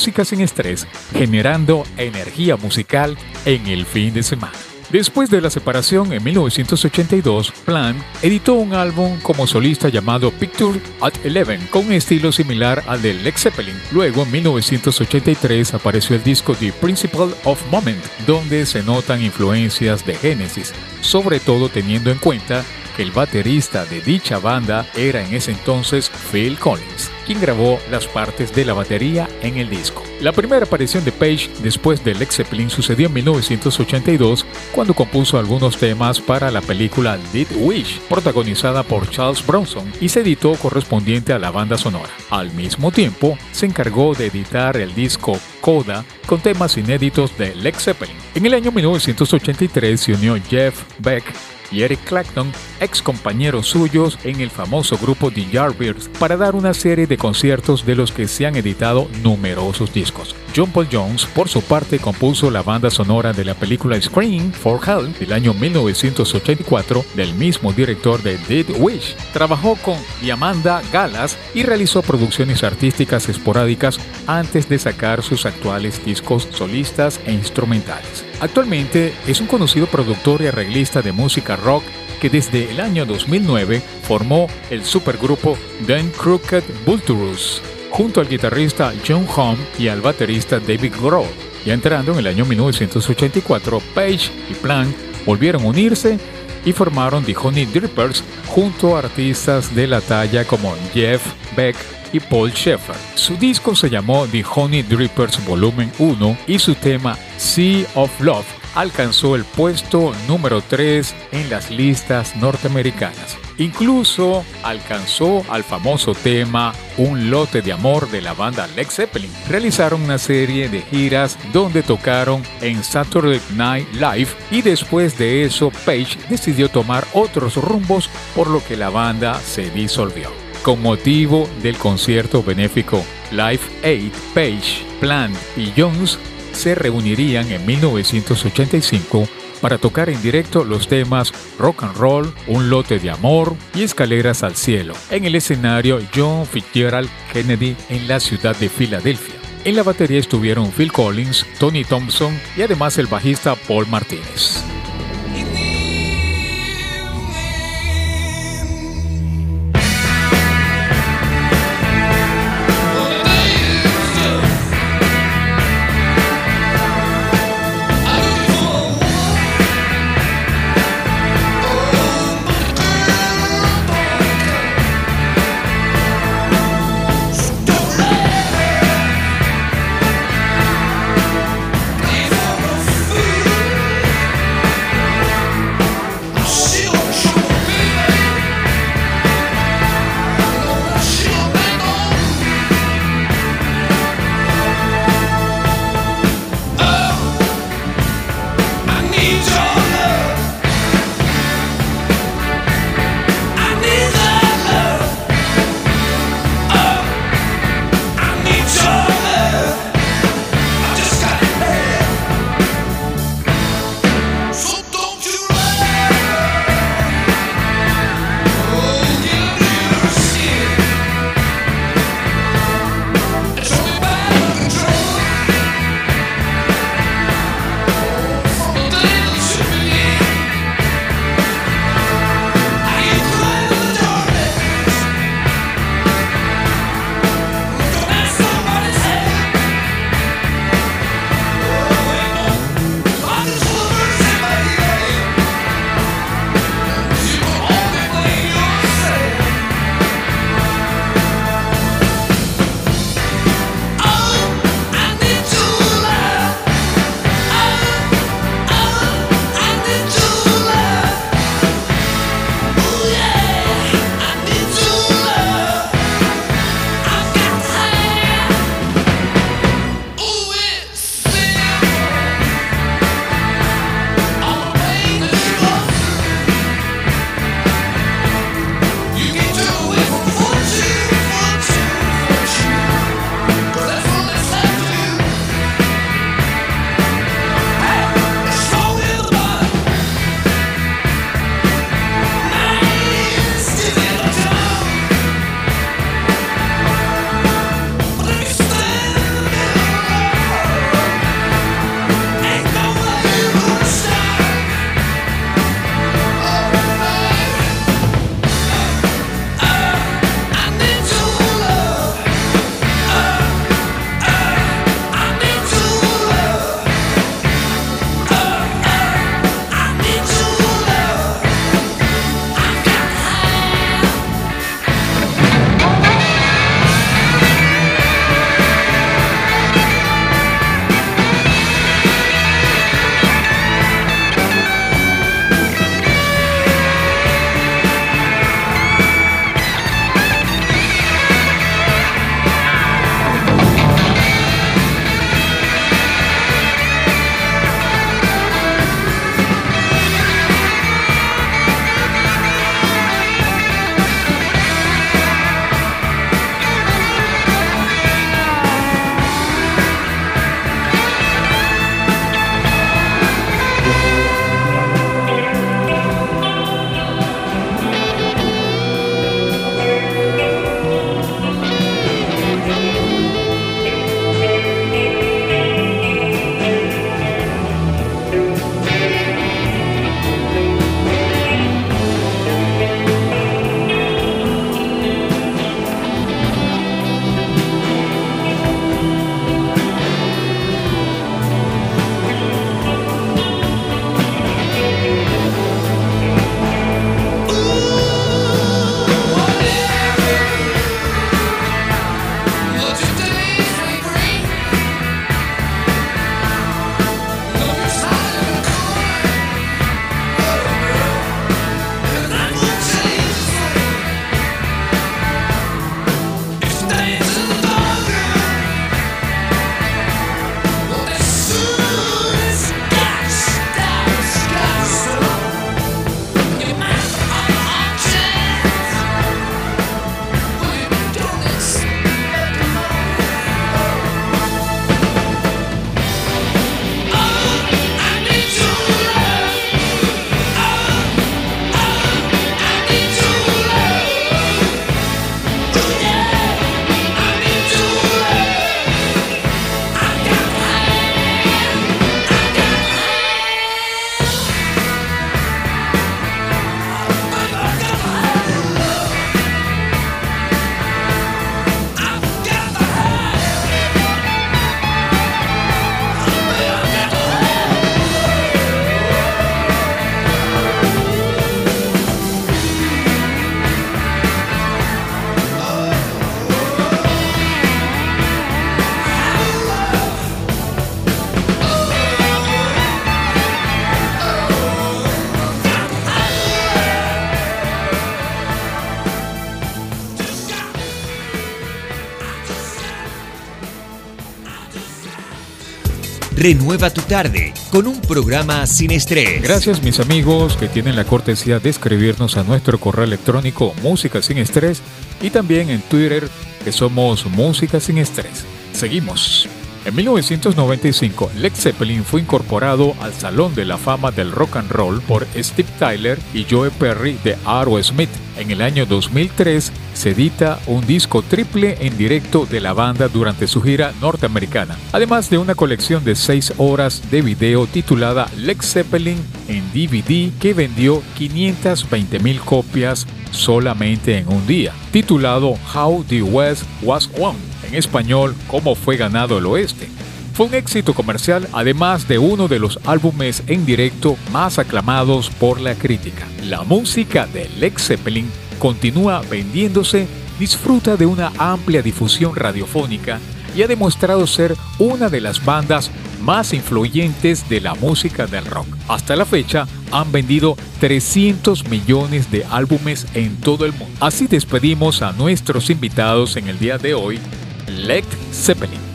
Música 0.00 0.24
sin 0.24 0.40
estrés, 0.40 0.86
generando 1.12 1.84
energía 1.98 2.56
musical 2.56 3.18
en 3.44 3.66
el 3.66 3.84
fin 3.84 4.14
de 4.14 4.22
semana. 4.22 4.54
Después 4.90 5.28
de 5.28 5.42
la 5.42 5.50
separación 5.50 6.14
en 6.14 6.24
1982, 6.24 7.52
Plant 7.66 8.02
editó 8.22 8.54
un 8.54 8.72
álbum 8.72 9.20
como 9.20 9.46
solista 9.46 9.90
llamado 9.90 10.30
Picture 10.30 10.80
at 11.02 11.12
Eleven 11.22 11.66
con 11.66 11.84
un 11.84 11.92
estilo 11.92 12.32
similar 12.32 12.82
al 12.86 13.02
de 13.02 13.12
Led 13.12 13.34
Zeppelin. 13.36 13.76
Luego, 13.92 14.22
en 14.22 14.30
1983, 14.30 15.74
apareció 15.74 16.16
el 16.16 16.22
disco 16.22 16.54
The 16.54 16.72
Principle 16.72 17.34
of 17.44 17.62
Moment, 17.70 18.02
donde 18.26 18.64
se 18.64 18.82
notan 18.82 19.22
influencias 19.22 20.06
de 20.06 20.14
Genesis, 20.14 20.72
sobre 21.02 21.40
todo 21.40 21.68
teniendo 21.68 22.10
en 22.10 22.18
cuenta 22.18 22.64
el 23.00 23.12
baterista 23.12 23.84
de 23.86 24.00
dicha 24.00 24.38
banda 24.38 24.86
era 24.94 25.24
en 25.24 25.34
ese 25.34 25.52
entonces 25.52 26.10
Phil 26.30 26.58
Collins, 26.58 27.10
quien 27.26 27.40
grabó 27.40 27.78
las 27.90 28.06
partes 28.06 28.54
de 28.54 28.64
la 28.64 28.74
batería 28.74 29.28
en 29.42 29.56
el 29.56 29.70
disco. 29.70 30.02
La 30.20 30.32
primera 30.32 30.66
aparición 30.66 31.04
de 31.04 31.12
Page 31.12 31.50
después 31.62 32.04
del 32.04 32.18
Led 32.18 32.28
Zeppelin 32.30 32.68
sucedió 32.68 33.06
en 33.06 33.14
1982 33.14 34.44
cuando 34.72 34.92
compuso 34.92 35.38
algunos 35.38 35.78
temas 35.78 36.20
para 36.20 36.50
la 36.50 36.60
película 36.60 37.18
Did 37.32 37.48
Wish, 37.56 38.00
protagonizada 38.00 38.82
por 38.82 39.08
Charles 39.08 39.46
Bronson 39.46 39.90
y 40.00 40.10
se 40.10 40.20
editó 40.20 40.52
correspondiente 40.54 41.32
a 41.32 41.38
la 41.38 41.50
banda 41.50 41.78
sonora. 41.78 42.10
Al 42.28 42.52
mismo 42.52 42.92
tiempo, 42.92 43.38
se 43.52 43.66
encargó 43.66 44.14
de 44.14 44.26
editar 44.26 44.76
el 44.76 44.94
disco 44.94 45.38
Coda 45.62 46.04
con 46.26 46.40
temas 46.40 46.76
inéditos 46.76 47.36
de 47.38 47.54
Led 47.54 47.74
Zeppelin. 47.76 48.16
En 48.34 48.44
el 48.44 48.54
año 48.54 48.70
1983 48.72 50.00
se 50.00 50.12
unió 50.12 50.36
Jeff 50.50 50.82
Beck 50.98 51.24
y 51.70 51.82
Eric 51.82 52.04
Clapton, 52.04 52.52
ex 52.80 53.02
compañeros 53.02 53.66
suyos 53.66 54.18
en 54.24 54.40
el 54.40 54.50
famoso 54.50 54.98
grupo 54.98 55.30
The 55.30 55.46
Yardbirds, 55.50 56.08
para 56.18 56.36
dar 56.36 56.54
una 56.54 56.74
serie 56.74 57.06
de 57.06 57.16
conciertos 57.16 57.84
de 57.86 57.94
los 57.94 58.12
que 58.12 58.28
se 58.28 58.46
han 58.46 58.56
editado 58.56 59.08
numerosos 59.22 59.92
discos. 59.92 60.34
John 60.54 60.70
Paul 60.72 60.88
Jones, 60.90 61.26
por 61.26 61.48
su 61.48 61.62
parte, 61.62 61.98
compuso 61.98 62.50
la 62.50 62.62
banda 62.62 62.90
sonora 62.90 63.32
de 63.32 63.44
la 63.44 63.54
película 63.54 64.00
Scream 64.00 64.52
for 64.52 64.80
Hell 64.86 65.12
del 65.18 65.32
año 65.32 65.54
1984 65.54 67.04
del 67.14 67.34
mismo 67.34 67.72
director 67.72 68.22
de 68.22 68.36
Dead 68.48 68.66
Wish. 68.78 69.14
Trabajó 69.32 69.76
con 69.76 69.96
Yamanda 70.22 70.82
Galas 70.92 71.38
y 71.54 71.62
realizó 71.62 72.02
producciones 72.02 72.64
artísticas 72.64 73.28
esporádicas 73.28 73.98
antes 74.26 74.68
de 74.68 74.78
sacar 74.78 75.22
sus 75.22 75.46
actuales 75.46 76.04
discos 76.04 76.48
solistas 76.50 77.20
e 77.24 77.32
instrumentales. 77.32 78.29
Actualmente 78.40 79.12
es 79.26 79.40
un 79.40 79.46
conocido 79.46 79.86
productor 79.86 80.42
y 80.42 80.46
arreglista 80.46 81.02
de 81.02 81.12
música 81.12 81.56
rock 81.56 81.84
que 82.20 82.30
desde 82.30 82.70
el 82.70 82.80
año 82.80 83.04
2009 83.06 83.82
formó 84.02 84.46
el 84.70 84.84
supergrupo 84.84 85.56
Dan 85.86 86.10
Crooked 86.10 86.64
Vulturous 86.86 87.62
junto 87.90 88.20
al 88.20 88.28
guitarrista 88.28 88.94
John 89.06 89.26
Home 89.36 89.58
y 89.78 89.88
al 89.88 90.00
baterista 90.00 90.58
David 90.58 90.94
Grohl. 91.00 91.28
Ya 91.66 91.74
entrando 91.74 92.12
en 92.12 92.20
el 92.20 92.26
año 92.26 92.46
1984, 92.46 93.82
Page 93.94 94.30
y 94.50 94.54
Plant 94.54 94.96
volvieron 95.26 95.62
a 95.62 95.66
unirse 95.66 96.18
y 96.64 96.72
formaron 96.72 97.24
The 97.24 97.36
Honey 97.36 97.66
Drippers 97.66 98.24
junto 98.46 98.96
a 98.96 99.00
artistas 99.00 99.74
de 99.74 99.86
la 99.86 100.00
talla 100.00 100.44
como 100.46 100.74
Jeff 100.94 101.22
Beck 101.56 101.76
y 102.12 102.20
Paul 102.20 102.52
Sheffer. 102.52 102.96
Su 103.14 103.36
disco 103.36 103.74
se 103.74 103.90
llamó 103.90 104.26
The 104.26 104.44
Honey 104.44 104.82
Drippers 104.82 105.44
Volumen 105.44 105.92
1 105.98 106.38
y 106.46 106.58
su 106.58 106.74
tema 106.74 107.16
Sea 107.36 107.86
of 107.94 108.20
Love 108.20 108.60
alcanzó 108.74 109.34
el 109.36 109.44
puesto 109.44 110.12
número 110.28 110.62
3 110.62 111.14
en 111.32 111.50
las 111.50 111.70
listas 111.70 112.36
norteamericanas. 112.36 113.36
Incluso 113.58 114.44
alcanzó 114.62 115.44
al 115.50 115.64
famoso 115.64 116.14
tema 116.14 116.72
Un 116.96 117.30
lote 117.30 117.60
de 117.62 117.72
amor 117.72 118.10
de 118.10 118.22
la 118.22 118.32
banda 118.32 118.66
Led 118.68 118.88
Zeppelin. 118.88 119.30
Realizaron 119.48 120.02
una 120.02 120.18
serie 120.18 120.68
de 120.68 120.82
giras 120.82 121.38
donde 121.52 121.82
tocaron 121.82 122.42
en 122.60 122.82
Saturday 122.82 123.40
Night 123.54 123.88
Live 123.92 124.28
y 124.50 124.62
después 124.62 125.18
de 125.18 125.44
eso 125.44 125.70
Page 125.84 126.16
decidió 126.28 126.68
tomar 126.68 127.06
otros 127.12 127.56
rumbos 127.56 128.08
por 128.34 128.48
lo 128.48 128.64
que 128.64 128.76
la 128.76 128.90
banda 128.90 129.38
se 129.40 129.70
disolvió. 129.70 130.39
Con 130.62 130.82
motivo 130.82 131.48
del 131.62 131.76
concierto 131.76 132.42
benéfico 132.42 133.02
Live 133.30 133.60
Aid, 133.82 134.12
Page, 134.34 134.84
Plant 135.00 135.34
y 135.56 135.72
Jones 135.74 136.18
se 136.52 136.74
reunirían 136.74 137.50
en 137.50 137.64
1985 137.64 139.26
para 139.62 139.78
tocar 139.78 140.10
en 140.10 140.20
directo 140.20 140.64
los 140.64 140.86
temas 140.88 141.32
Rock 141.58 141.84
and 141.84 141.96
Roll, 141.96 142.34
Un 142.46 142.68
lote 142.68 142.98
de 142.98 143.10
amor 143.10 143.54
y 143.74 143.82
Escaleras 143.82 144.42
al 144.42 144.56
cielo 144.56 144.94
en 145.10 145.24
el 145.24 145.34
escenario 145.34 146.00
John 146.14 146.46
Fitzgerald 146.46 147.08
Kennedy 147.32 147.74
en 147.88 148.06
la 148.06 148.20
ciudad 148.20 148.54
de 148.56 148.68
Filadelfia. 148.68 149.36
En 149.64 149.76
la 149.76 149.82
batería 149.82 150.18
estuvieron 150.18 150.70
Phil 150.72 150.92
Collins, 150.92 151.46
Tony 151.58 151.84
Thompson 151.84 152.38
y 152.56 152.62
además 152.62 152.98
el 152.98 153.06
bajista 153.06 153.54
Paul 153.54 153.86
Martínez. 153.86 154.62
Renueva 496.40 496.88
tu 496.88 497.02
tarde 497.02 497.52
con 497.70 497.86
un 497.86 498.00
programa 498.00 498.66
sin 498.66 498.92
estrés. 498.92 499.42
Gracias 499.42 499.82
mis 499.82 500.00
amigos 500.00 500.56
que 500.56 500.68
tienen 500.68 500.96
la 500.96 501.04
cortesía 501.04 501.58
de 501.58 501.68
escribirnos 501.68 502.38
a 502.38 502.44
nuestro 502.44 502.80
correo 502.80 503.04
electrónico 503.04 503.74
música 503.82 504.22
sin 504.22 504.38
estrés 504.38 504.80
y 505.20 505.28
también 505.28 505.68
en 505.68 505.82
Twitter 505.82 506.30
que 506.64 506.72
somos 506.72 507.26
música 507.26 507.78
sin 507.78 507.98
estrés. 507.98 508.46
Seguimos. 508.72 509.49
En 509.86 509.94
1995, 509.94 511.30
Led 511.36 511.54
Zeppelin 511.54 512.04
fue 512.04 512.20
incorporado 512.20 512.94
al 513.00 513.14
Salón 513.14 513.54
de 513.54 513.64
la 513.64 513.78
Fama 513.78 514.10
del 514.10 514.30
Rock 514.30 514.56
and 514.56 514.70
Roll 514.70 515.00
por 515.00 515.26
Steve 515.34 515.70
Tyler 515.78 516.18
y 516.34 516.44
Joe 516.48 516.70
Perry 516.70 517.16
de 517.24 517.38
Aerosmith. 517.46 518.10
En 518.36 518.50
el 518.50 518.60
año 518.60 518.84
2003 518.84 519.72
se 519.94 520.10
edita 520.10 520.58
un 520.66 520.86
disco 520.86 521.22
triple 521.22 521.78
en 521.80 521.96
directo 521.96 522.44
de 522.44 522.60
la 522.60 522.74
banda 522.74 523.08
durante 523.08 523.46
su 523.46 523.62
gira 523.62 523.94
norteamericana, 524.02 524.76
además 524.92 525.30
de 525.30 525.38
una 525.38 525.54
colección 525.54 526.04
de 526.04 526.14
6 526.14 526.54
horas 526.58 527.10
de 527.10 527.22
video 527.22 527.66
titulada 527.66 528.28
Led 528.36 528.60
Zeppelin 528.60 529.18
en 529.48 529.64
DVD 529.72 530.30
que 530.38 530.52
vendió 530.52 531.02
520 531.16 532.18
mil 532.18 532.40
copias 532.40 533.06
solamente 533.30 534.18
en 534.18 534.28
un 534.28 534.46
día, 534.46 534.74
titulado 534.90 535.56
How 535.74 536.04
the 536.06 536.22
West 536.22 536.64
Was 536.82 537.08
Won 537.18 537.49
en 537.70 537.76
español 537.76 538.34
Cómo 538.48 538.74
fue 538.74 538.96
ganado 538.96 539.38
el 539.38 539.46
oeste. 539.46 539.88
Fue 540.34 540.46
un 540.46 540.54
éxito 540.54 540.94
comercial 540.94 541.48
además 541.52 542.08
de 542.08 542.18
uno 542.18 542.48
de 542.48 542.58
los 542.58 542.78
álbumes 542.84 543.42
en 543.46 543.66
directo 543.66 544.16
más 544.32 544.58
aclamados 544.58 545.30
por 545.30 545.60
la 545.60 545.74
crítica. 545.74 546.26
La 546.44 546.62
música 546.62 547.26
de 547.26 547.48
Led 547.58 547.74
Zeppelin 547.76 548.30
continúa 548.58 549.20
vendiéndose, 549.22 550.06
disfruta 550.38 550.96
de 550.96 551.06
una 551.06 551.32
amplia 551.38 551.82
difusión 551.82 552.34
radiofónica 552.34 553.18
y 553.54 553.62
ha 553.62 553.66
demostrado 553.66 554.26
ser 554.26 554.56
una 554.78 555.08
de 555.08 555.20
las 555.20 555.44
bandas 555.44 555.90
más 556.22 556.52
influyentes 556.52 557.48
de 557.48 557.60
la 557.60 557.74
música 557.74 558.26
del 558.26 558.44
rock. 558.44 558.66
Hasta 558.88 559.16
la 559.16 559.24
fecha 559.24 559.66
han 559.90 560.12
vendido 560.12 560.56
300 560.78 561.68
millones 561.68 562.30
de 562.30 562.44
álbumes 562.44 563.06
en 563.14 563.36
todo 563.36 563.66
el 563.66 563.72
mundo. 563.72 563.94
Así 564.00 564.26
despedimos 564.26 565.02
a 565.02 565.12
nuestros 565.12 565.68
invitados 565.70 566.36
en 566.36 566.48
el 566.48 566.58
día 566.58 566.78
de 566.78 566.94
hoy 566.94 567.18
Led 567.70 568.04
Zeppelin. 568.32 568.89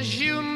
Cause 0.00 0.18
you 0.18 0.49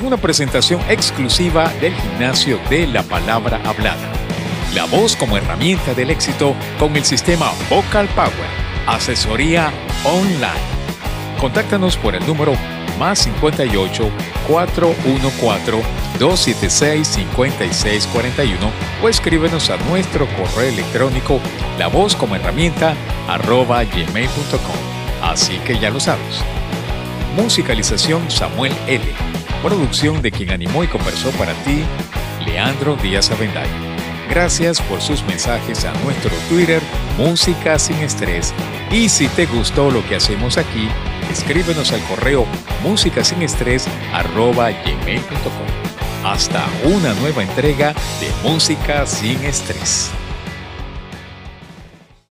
en 0.00 0.06
una 0.06 0.16
presentación 0.16 0.80
exclusiva 0.88 1.68
del 1.80 1.94
gimnasio 1.94 2.58
de 2.70 2.86
la 2.86 3.02
palabra 3.02 3.60
hablada. 3.64 4.10
La 4.74 4.84
voz 4.86 5.14
como 5.14 5.36
herramienta 5.36 5.94
del 5.94 6.10
éxito 6.10 6.54
con 6.78 6.96
el 6.96 7.04
sistema 7.04 7.52
Vocal 7.68 8.08
Power. 8.14 8.32
Asesoría 8.86 9.70
online. 10.04 10.70
Contáctanos 11.38 11.96
por 11.96 12.14
el 12.14 12.26
número 12.26 12.54
más 12.98 13.20
58 13.20 14.10
414 14.48 15.82
276 16.18 17.06
5641 17.06 18.70
o 19.02 19.08
escríbenos 19.08 19.70
a 19.70 19.76
nuestro 19.88 20.26
correo 20.26 20.70
electrónico 20.70 21.40
la 21.78 21.88
voz 21.88 22.16
como 22.16 22.36
herramienta 22.36 22.94
arroba 23.28 23.84
gmail.com. 23.84 24.76
Así 25.22 25.58
que 25.58 25.78
ya 25.78 25.90
lo 25.90 26.00
sabes. 26.00 26.42
Musicalización 27.36 28.30
Samuel 28.30 28.72
L 28.86 29.29
Producción 29.62 30.22
de 30.22 30.32
quien 30.32 30.50
animó 30.52 30.82
y 30.84 30.88
conversó 30.88 31.30
para 31.32 31.52
ti, 31.64 31.84
Leandro 32.46 32.96
Díaz 32.96 33.30
Avendaño. 33.30 33.90
Gracias 34.30 34.80
por 34.80 35.02
sus 35.02 35.22
mensajes 35.24 35.84
a 35.84 35.92
nuestro 36.02 36.30
Twitter, 36.48 36.80
Música 37.18 37.78
sin 37.78 37.96
Estrés. 37.96 38.54
Y 38.90 39.10
si 39.10 39.28
te 39.28 39.44
gustó 39.46 39.90
lo 39.90 40.06
que 40.08 40.16
hacemos 40.16 40.56
aquí, 40.56 40.88
escríbenos 41.30 41.92
al 41.92 42.02
correo 42.04 42.46
gmail.com 44.84 45.66
Hasta 46.24 46.66
una 46.84 47.12
nueva 47.14 47.42
entrega 47.42 47.92
de 47.92 48.48
Música 48.48 49.04
sin 49.04 49.44
Estrés. 49.44 50.10